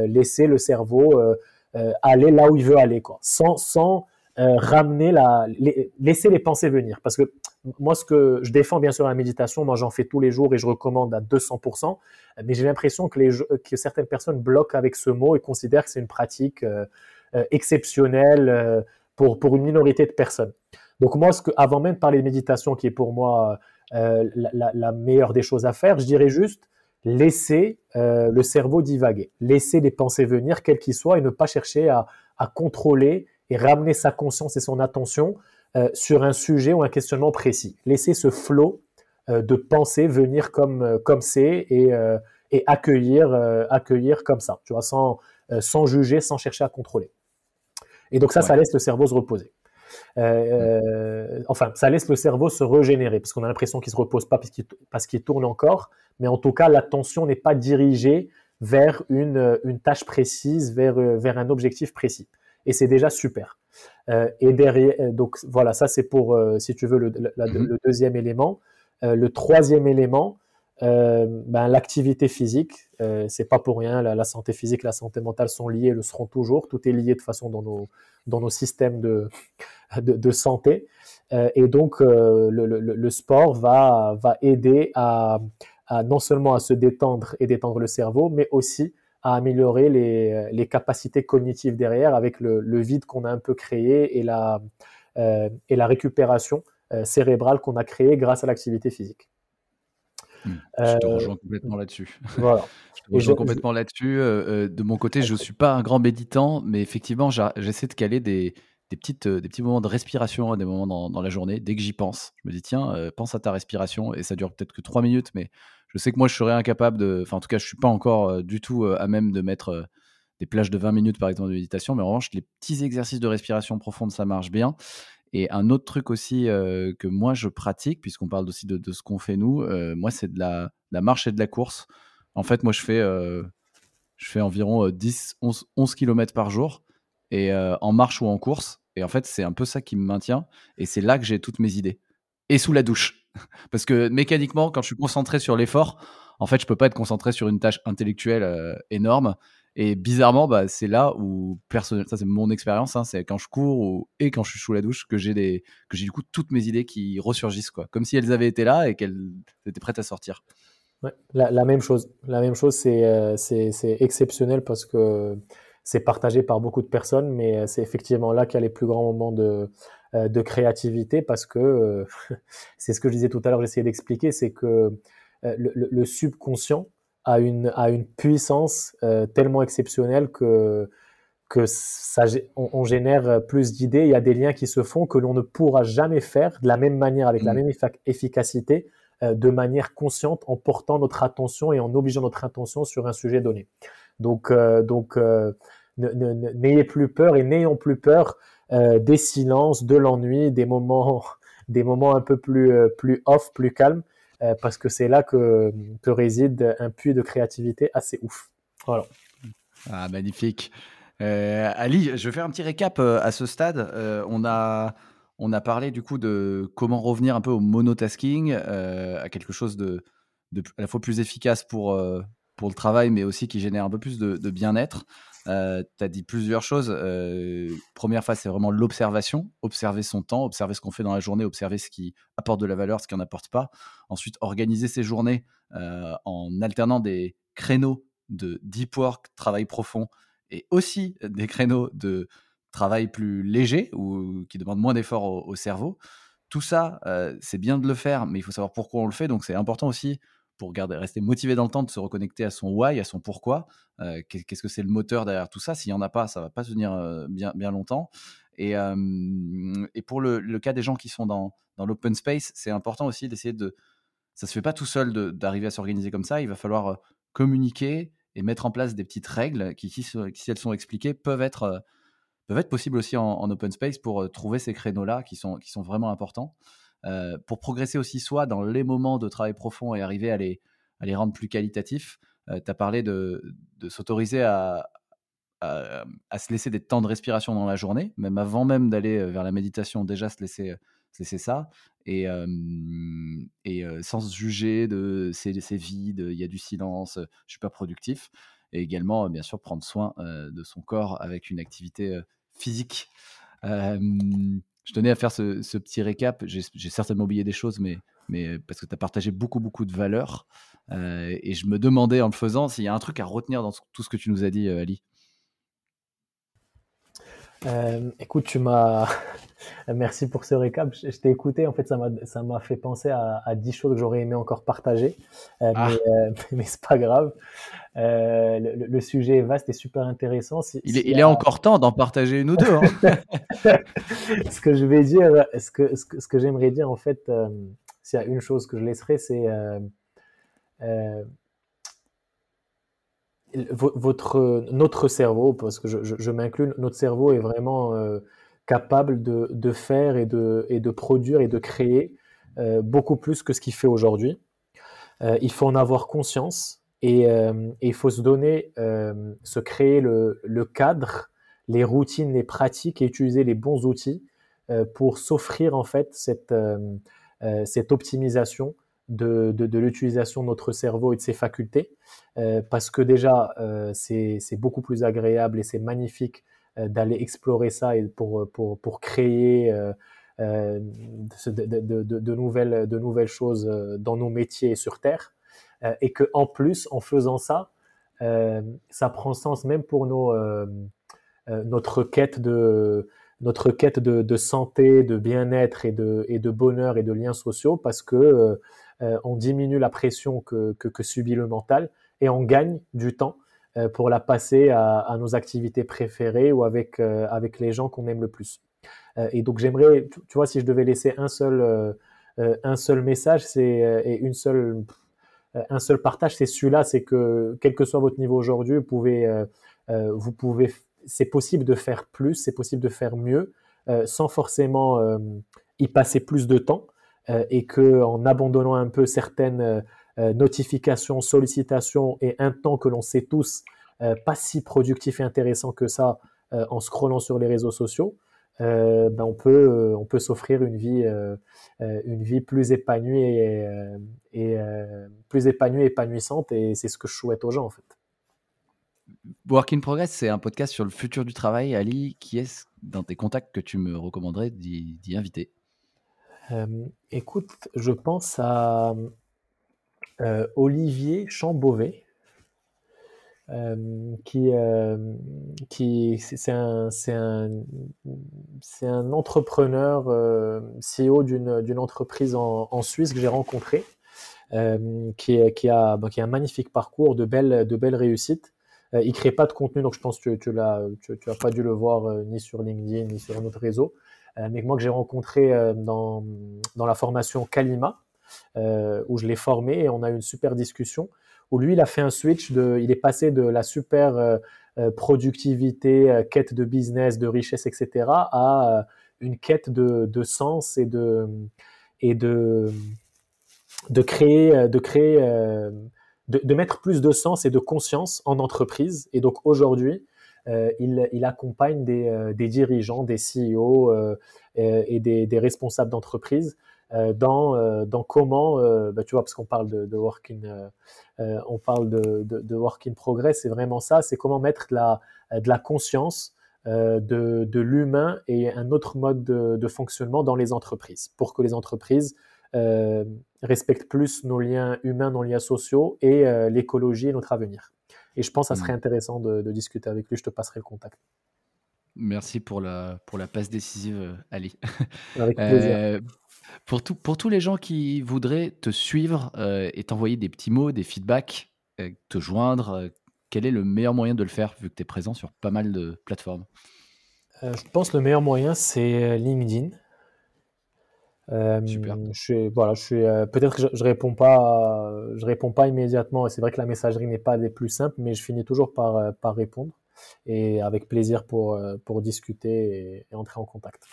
[0.08, 1.22] laisser le cerveau
[2.02, 4.08] aller là où il veut aller, quoi, sans, sans
[4.38, 5.48] ramener la,
[6.00, 7.00] laisser les pensées venir.
[7.04, 7.32] Parce que
[7.80, 10.54] moi, ce que je défends bien sûr la méditation, moi j'en fais tous les jours
[10.54, 11.98] et je recommande à 200%,
[12.46, 16.00] mais j'ai l'impression que, que certaines personnes bloquent avec ce mot et considèrent que c'est
[16.00, 16.66] une pratique
[17.52, 20.54] exceptionnelle pour, pour une minorité de personnes.
[21.00, 23.60] Donc moi, ce que, avant même de parler de méditation, qui est pour moi
[23.94, 26.70] euh, la, meilleure des choses à faire, je dirais juste
[27.04, 31.48] laisser euh, le cerveau divaguer, laisser les pensées venir, quelles qu'ils soient, et ne pas
[31.48, 32.08] chercher à,
[32.56, 35.36] contrôler et ramener sa conscience et son attention
[35.76, 37.78] euh, sur un sujet ou un questionnement précis.
[37.86, 38.82] Laisser ce flot
[39.28, 41.92] de pensées venir comme comme c'est et,
[42.50, 43.32] et accueillir
[43.70, 45.20] accueillir comme ça, tu vois, sans
[45.60, 47.12] sans juger, sans chercher à contrôler.
[48.12, 49.52] Et donc ça, ça laisse le cerveau se reposer.
[50.18, 53.98] Euh, euh, enfin, ça laisse le cerveau se régénérer parce qu'on a l'impression qu'il se
[53.98, 54.40] repose pas
[54.90, 58.30] parce qu'il tourne encore, mais en tout cas, l'attention n'est pas dirigée
[58.62, 62.28] vers une, une tâche précise, vers, vers un objectif précis.
[62.66, 63.58] Et c'est déjà super.
[64.10, 67.68] Euh, et derrière, donc voilà, ça c'est pour, si tu veux, le, mm-hmm.
[67.68, 68.60] le deuxième élément.
[69.02, 70.38] le troisième élément,
[70.82, 74.02] euh, ben, l'activité physique, euh, c'est pas pour rien.
[74.02, 76.68] La, santé physique, la santé mentale sont liées, le seront toujours.
[76.68, 79.02] Tout est lié de façon dans nos systèmes
[79.98, 80.88] de santé.
[81.34, 85.40] Euh, et donc euh, le, sport va aider à,
[86.06, 91.24] non seulement à se détendre et détendre le cerveau, mais aussi à améliorer les, capacités
[91.24, 94.62] cognitives derrière avec le, vide qu'on a un peu créé et la
[95.18, 96.64] et la récupération
[97.04, 99.30] cérébrale qu'on a créée grâce à l'activité physique.
[100.46, 100.52] Mmh.
[100.80, 102.20] Je te rejoins complètement là-dessus.
[102.38, 102.66] Voilà.
[102.96, 104.18] je te rejoins complètement là-dessus.
[104.18, 108.20] de mon côté, je ne suis pas un grand méditant, mais effectivement, j'essaie de caler
[108.20, 108.54] des,
[108.90, 111.60] des, petites, des petits moments de respiration à des moments dans, dans la journée.
[111.60, 114.14] Dès que j'y pense, je me dis, tiens, pense à ta respiration.
[114.14, 115.50] Et ça dure peut-être que trois minutes, mais
[115.88, 117.20] je sais que moi, je serais incapable de.
[117.24, 119.90] Enfin, en tout cas, je ne suis pas encore du tout à même de mettre
[120.40, 121.96] des plages de 20 minutes, par exemple, de méditation.
[121.96, 124.76] Mais en revanche, les petits exercices de respiration profonde, ça marche bien.
[125.34, 129.20] Et un autre truc aussi que moi je pratique, puisqu'on parle aussi de, ce qu'on
[129.20, 129.64] fait nous,
[129.96, 130.72] moi c'est de la,
[131.02, 131.88] marche et de la course.
[132.36, 136.84] En fait, moi je fais, je fais environ 10, 11, 11 km par jour,
[137.32, 138.82] et en marche ou en course.
[138.96, 140.46] Et en fait, c'est un peu ça qui me maintient,
[140.78, 142.00] et c'est là que j'ai toutes mes idées.
[142.50, 143.28] Et sous la douche.
[143.72, 146.04] Parce que mécaniquement, quand je suis concentré sur l'effort,
[146.40, 149.36] en fait, je peux pas être concentré sur une tâche intellectuelle énorme.
[149.82, 153.48] Et bizarrement, bah, c'est là où, personnellement, ça c'est mon expérience, hein, c'est quand je
[153.48, 155.64] cours et quand je suis sous la douche que j'ai
[155.94, 157.88] du coup toutes mes idées qui ressurgissent, quoi.
[157.90, 159.16] Comme si elles avaient été là et qu'elles
[159.66, 160.44] étaient prêtes à sortir.
[161.02, 162.12] Ouais, la, même chose.
[162.28, 165.38] La même chose, c'est c'est exceptionnel parce que
[165.86, 168.86] c'est partagé par beaucoup de personnes, mais c'est effectivement là qu'il y a les plus
[168.86, 169.72] grands moments de,
[170.14, 172.06] de créativité parce que
[172.78, 174.92] c'est ce que je disais tout à l'heure, j'essayais d'expliquer, c'est que
[175.42, 176.90] le, subconscient
[177.26, 178.96] a une, a une puissance
[179.34, 180.90] tellement exceptionnelle que,
[181.48, 185.18] que ça, on, génère plus d'idées, il y a des liens qui se font que
[185.18, 187.58] l'on ne pourra jamais faire de la même manière, avec la mmh.
[187.58, 187.72] même
[188.06, 188.88] efficacité,
[189.22, 193.42] de manière consciente, en portant notre attention et en obligeant notre attention sur un sujet
[193.42, 193.68] donné.
[194.20, 195.18] Donc, donc
[196.00, 198.38] n'ayez plus peur et n'ayons plus peur
[198.72, 201.24] euh, des silences, de l'ennui, des moments,
[201.68, 204.04] des moments un peu plus, euh, plus off, plus calmes,
[204.42, 205.72] euh, parce que c'est là que,
[206.06, 208.50] réside un puits de créativité assez ouf.
[208.86, 209.06] Voilà.
[209.92, 210.72] Ah, magnifique.
[211.20, 213.92] Ali, je vais faire un petit récap à ce stade.
[214.28, 214.96] on, a,
[215.38, 219.76] on a parlé du coup de comment revenir un peu au monotasking, à quelque chose
[219.76, 220.02] de,
[220.78, 222.02] à la fois plus efficace pour,
[222.56, 225.06] pour le travail, mais aussi qui génère un peu plus de bien-être.
[225.48, 226.94] Euh, tu as dit plusieurs choses.
[226.94, 231.20] Euh, première phase, c'est vraiment l'observation, observer son temps, observer ce qu'on fait dans la
[231.20, 233.70] journée, observer ce qui apporte de la valeur, ce qui n'en apporte pas.
[234.10, 240.08] Ensuite, organiser ses journées euh, en alternant des créneaux de deep work, travail profond,
[240.52, 242.28] et aussi des créneaux de
[242.72, 245.98] travail plus léger ou qui demandent moins d'efforts au, cerveau.
[246.50, 247.00] Tout ça,
[247.40, 249.28] c'est bien de le faire, mais il faut savoir pourquoi on le fait.
[249.28, 250.20] Donc, c'est important aussi
[250.60, 253.20] pour garder, rester motivé dans le temps, de se reconnecter à son why, à son
[253.20, 253.66] pourquoi.
[254.02, 255.74] Euh, qu'est-ce que c'est le moteur derrière tout ça?
[255.74, 258.12] S'il n'y en a pas, ça va pas tenir euh, bien, bien longtemps.
[258.58, 258.76] Et,
[260.06, 263.54] pour le, cas des gens qui sont dans, dans l'open space, c'est important aussi d'essayer
[263.54, 263.76] de...
[264.36, 266.42] Ça se fait pas tout seul d'arriver à s'organiser comme ça.
[266.42, 266.96] Il va falloir euh,
[267.32, 270.06] communiquer et mettre en place des petites règles qui, si,
[270.48, 271.84] elles sont expliquées, peuvent être,
[272.48, 275.72] peuvent être possibles aussi en, en open space pour trouver ces créneaux-là qui sont, qui
[275.72, 276.56] sont vraiment importants.
[277.06, 280.60] Euh, pour progresser aussi soi dans les moments de travail profond et arriver à les,
[281.02, 282.20] les rendre plus qualitatifs.
[282.50, 284.90] Euh, tu as parlé de, de s'autoriser à,
[285.62, 286.04] à,
[286.38, 289.44] se laisser des temps de respiration dans la journée, même avant même d'aller euh, vers
[289.44, 290.76] la méditation, déjà se laisser,
[291.12, 291.70] se laisser ça,
[292.06, 292.26] et,
[293.66, 297.70] et sans se juger de c'est, vide, il y a du silence, je suis pas
[297.70, 298.32] productif,
[298.74, 302.20] et également bien sûr prendre soin de son corps avec une activité
[302.52, 303.12] physique
[304.90, 306.44] je tenais à faire ce, petit récap.
[306.48, 309.94] J'ai certainement oublié des choses, mais, mais parce que tu as partagé beaucoup, beaucoup de
[309.94, 310.48] valeurs.
[310.92, 313.62] Euh, et je me demandais en le faisant s'il y a un truc à retenir
[313.62, 315.04] dans tout ce que tu nous as dit, euh, Ali.
[317.68, 319.08] Euh, écoute, tu m'as.
[319.88, 320.94] Merci pour ce récap.
[320.94, 321.68] Je, t'ai écouté.
[321.68, 325.18] En fait, ça m'a fait penser à, à 10 choses que j'aurais aimé encore partager.
[325.62, 325.90] Euh, ah.
[325.90, 327.34] Mais, euh, mais c'est pas grave.
[327.98, 330.62] Euh, le, sujet est vaste et super intéressant.
[330.84, 332.74] il, est, il est, encore temps d'en partager une ou deux.
[332.74, 333.18] Hein.
[334.52, 337.32] ce que je vais dire, ce que, ce que, ce que j'aimerais dire, en fait,
[338.04, 339.48] s'il y a une chose que je laisserai, c'est
[343.54, 348.20] votre, notre cerveau, parce que je, je, m'inclus, notre cerveau est vraiment euh,
[348.70, 352.14] capable de, de, faire et de, et de produire et de créer
[352.60, 354.40] euh, beaucoup plus que ce qu'il fait aujourd'hui.
[355.24, 357.28] Euh, il faut en avoir conscience et,
[357.82, 361.30] il faut se donner, se créer le, le, cadre,
[361.70, 364.22] les routines, les pratiques et utiliser les bons outils
[364.96, 366.54] pour s'offrir en fait cette,
[367.66, 368.76] cette optimisation
[369.10, 371.92] de, de, l'utilisation de notre cerveau et de ses facultés,
[372.38, 376.49] euh, parce que déjà, euh, c'est beaucoup plus agréable et c'est magnifique euh,
[376.88, 379.72] d'aller explorer ça et pour, pour, pour créer
[380.40, 380.80] de,
[382.04, 383.66] de, nouvelles, de nouvelles choses
[384.00, 385.34] dans nos métiers sur Terre,
[386.02, 387.72] et que en plus, en faisant ça,
[388.90, 390.34] ça prend sens même pour nos,
[391.48, 393.08] notre quête de
[393.42, 397.34] notre quête de, de santé, de bien-être et de, et de bonheur et de liens
[397.34, 398.60] sociaux parce que
[399.02, 401.90] euh, on diminue la pression que, subit le mental
[402.22, 403.49] et on gagne du temps euh,
[403.94, 408.22] pour la passer à, nos activités préférées ou avec, euh, avec les gens qu'on aime
[408.22, 408.62] le plus.
[409.32, 411.96] et donc j'aimerais, tu vois, si je devais laisser un seul,
[412.38, 414.86] un seul message c'est, et une seule,
[415.54, 419.46] un seul partage, c'est celui-là, c'est que quel que soit votre niveau aujourd'hui, vous pouvez,
[419.90, 420.74] vous pouvez,
[421.06, 423.52] c'est possible de faire plus, c'est possible de faire mieux,
[424.06, 425.20] sans forcément
[425.80, 426.88] y passer plus de temps.
[427.30, 429.84] Euh, et que en abandonnant un peu certaines
[430.20, 433.64] euh, euh, notifications, sollicitations et un temps que l'on sait tous
[434.26, 436.20] pas si productif et intéressant que ça
[436.52, 438.16] en scrollant sur les réseaux sociaux,
[438.58, 441.04] ben on peut, on peut s'offrir une vie,
[441.82, 443.68] une vie plus épanouie et,
[444.32, 444.58] et
[445.28, 447.84] plus épanouie, épanouissante, et c'est ce que je souhaite aux gens en fait.
[449.50, 451.76] Work in Progress, c'est un podcast sur le futur du travail.
[451.76, 455.52] Ali, qui est dans tes contacts que tu me recommanderais d'y inviter?
[457.12, 458.96] Écoute, je pense à
[460.56, 462.04] Olivier Chambovet.
[464.26, 464.52] qui,
[465.70, 466.90] qui c'est un,
[468.84, 470.04] un, entrepreneur
[470.80, 473.86] CEO d'une entreprise en, en, Suisse que j'ai rencontré,
[475.18, 478.54] qui, qui, a, bah, qui a un magnifique parcours, de belles, de belles réussites.
[478.96, 481.52] Euh, il crée pas de contenu, donc je pense que tu, l'as, tu, as pas
[481.52, 483.94] dû le voir euh, ni sur LinkedIn ni sur un autre réseau.
[484.38, 486.24] Euh, mais moi que j'ai rencontré dans,
[486.76, 488.02] dans la formation Kalima,
[488.56, 491.10] où je l'ai formé et on a eu une super discussion.
[491.52, 494.40] Où lui, il a fait un switch de, il est passé de la super
[494.96, 498.86] productivité, quête de business, de richesse, etc., à
[499.20, 501.28] une quête de, de sens et de
[502.02, 502.72] et de
[503.90, 505.18] de créer de créer
[506.30, 509.10] de, mettre plus de sens et de conscience en entreprise.
[509.14, 510.06] Et donc aujourd'hui,
[510.48, 514.16] euh, il, accompagne des, euh, dirigeants, des CEO euh,
[514.56, 516.58] et des, responsables d'entreprise
[516.92, 518.58] dans, dans comment,
[518.92, 520.34] bah, tu vois, parce qu'on parle de, de work
[521.20, 525.00] on parle de, de, work in progress, c'est vraiment ça, c'est comment mettre de la,
[525.32, 526.34] de la conscience
[526.66, 532.16] de, l'humain et un autre mode de, fonctionnement dans les entreprises pour que les entreprises
[532.56, 533.06] euh,
[533.44, 537.72] respecte plus nos liens humains, nos liens sociaux et euh, l'écologie et notre avenir.
[538.16, 538.78] Et je pense que ça serait mm.
[538.78, 540.18] intéressant de, discuter avec lui.
[540.18, 540.98] Je te passerai le contact.
[542.00, 544.56] Merci pour la, pour la passe décisive, euh, Ali.
[545.20, 546.02] Avec plaisir.
[546.66, 549.32] pour, tout, pour tous les gens qui voudraient te suivre
[549.74, 551.52] et t'envoyer des petits mots, des feedbacks,
[552.10, 552.90] te joindre,
[553.30, 555.52] quel est le meilleur moyen de le faire vu que tu es présent sur pas
[555.52, 556.46] mal de plateformes?
[557.42, 559.70] Je pense que le meilleur moyen, c'est LinkedIn.
[561.32, 565.52] Euh, je suis, voilà, je suis, euh, peut-être que je, je, réponds pas, je réponds
[565.52, 566.26] pas immédiatement.
[566.26, 568.74] Et c'est vrai que la messagerie n'est pas des plus simples, mais je finis toujours
[568.74, 569.72] par, euh, par répondre
[570.26, 573.84] et avec plaisir pour, pour discuter et, entrer en contact.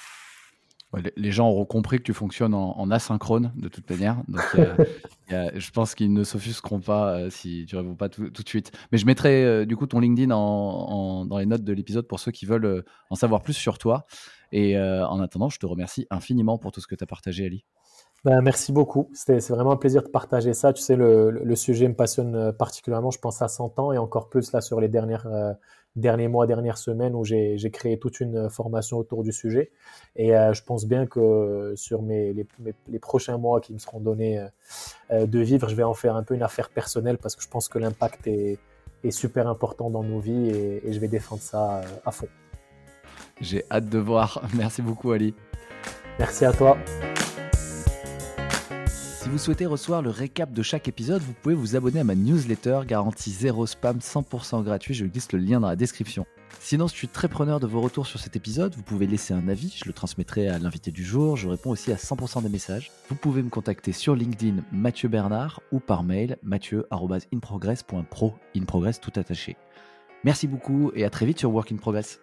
[1.16, 4.22] les gens auront compris que tu fonctionnes en, asynchrone de toute manière.
[4.28, 4.42] Donc,
[5.28, 8.72] je pense qu'ils ne s'offusqueront pas si tu ne réponds pas tout, tout, de suite.
[8.92, 12.20] Mais je mettrai du coup ton LinkedIn en, en, dans les notes de l'épisode pour
[12.20, 14.06] ceux qui veulent en savoir plus sur toi.
[14.52, 17.46] Et euh, en attendant, je te remercie infiniment pour tout ce que tu as partagé,
[17.46, 17.64] Ali.
[18.24, 19.10] Ben, merci beaucoup.
[19.12, 20.72] C'est vraiment un plaisir de partager ça.
[20.72, 23.10] Tu sais, le, le, sujet me passionne euh, particulièrement.
[23.10, 25.52] Je pense à 100 ans et encore plus là sur les dernières, euh,
[25.96, 29.70] derniers mois, dernières semaines où j'ai créé toute une formation autour du sujet.
[30.14, 32.46] Et je pense bien que sur mes, les,
[32.88, 34.46] les, prochains mois qui me seront donnés
[35.10, 37.68] de vivre, je vais en faire un peu une affaire personnelle parce que je pense
[37.68, 38.58] que l'impact est,
[39.04, 42.28] est, super important dans nos vies et, et je vais défendre ça à fond.
[43.40, 44.42] J'ai hâte de voir.
[44.56, 45.34] Merci beaucoup, Ali.
[46.18, 46.76] Merci à toi.
[49.26, 52.14] Si vous souhaitez recevoir le récap de chaque épisode, vous pouvez vous abonner à ma
[52.14, 54.94] newsletter garantie 0 spam 100% gratuit.
[54.94, 56.26] Je glisse le lien dans la description.
[56.60, 58.76] Sinon, je suis très preneur de vos retours sur cet épisode.
[58.76, 61.36] Vous pouvez laisser un avis, je le transmettrai à l'invité du jour.
[61.36, 62.92] Je réponds aussi à 100% des messages.
[63.08, 68.32] Vous pouvez me contacter sur LinkedIn Mathieu Bernard ou par mail mathieu.inprogress.pro.
[68.56, 69.56] In progress tout attaché.
[70.22, 72.20] Merci beaucoup et à très vite sur Work in Progress.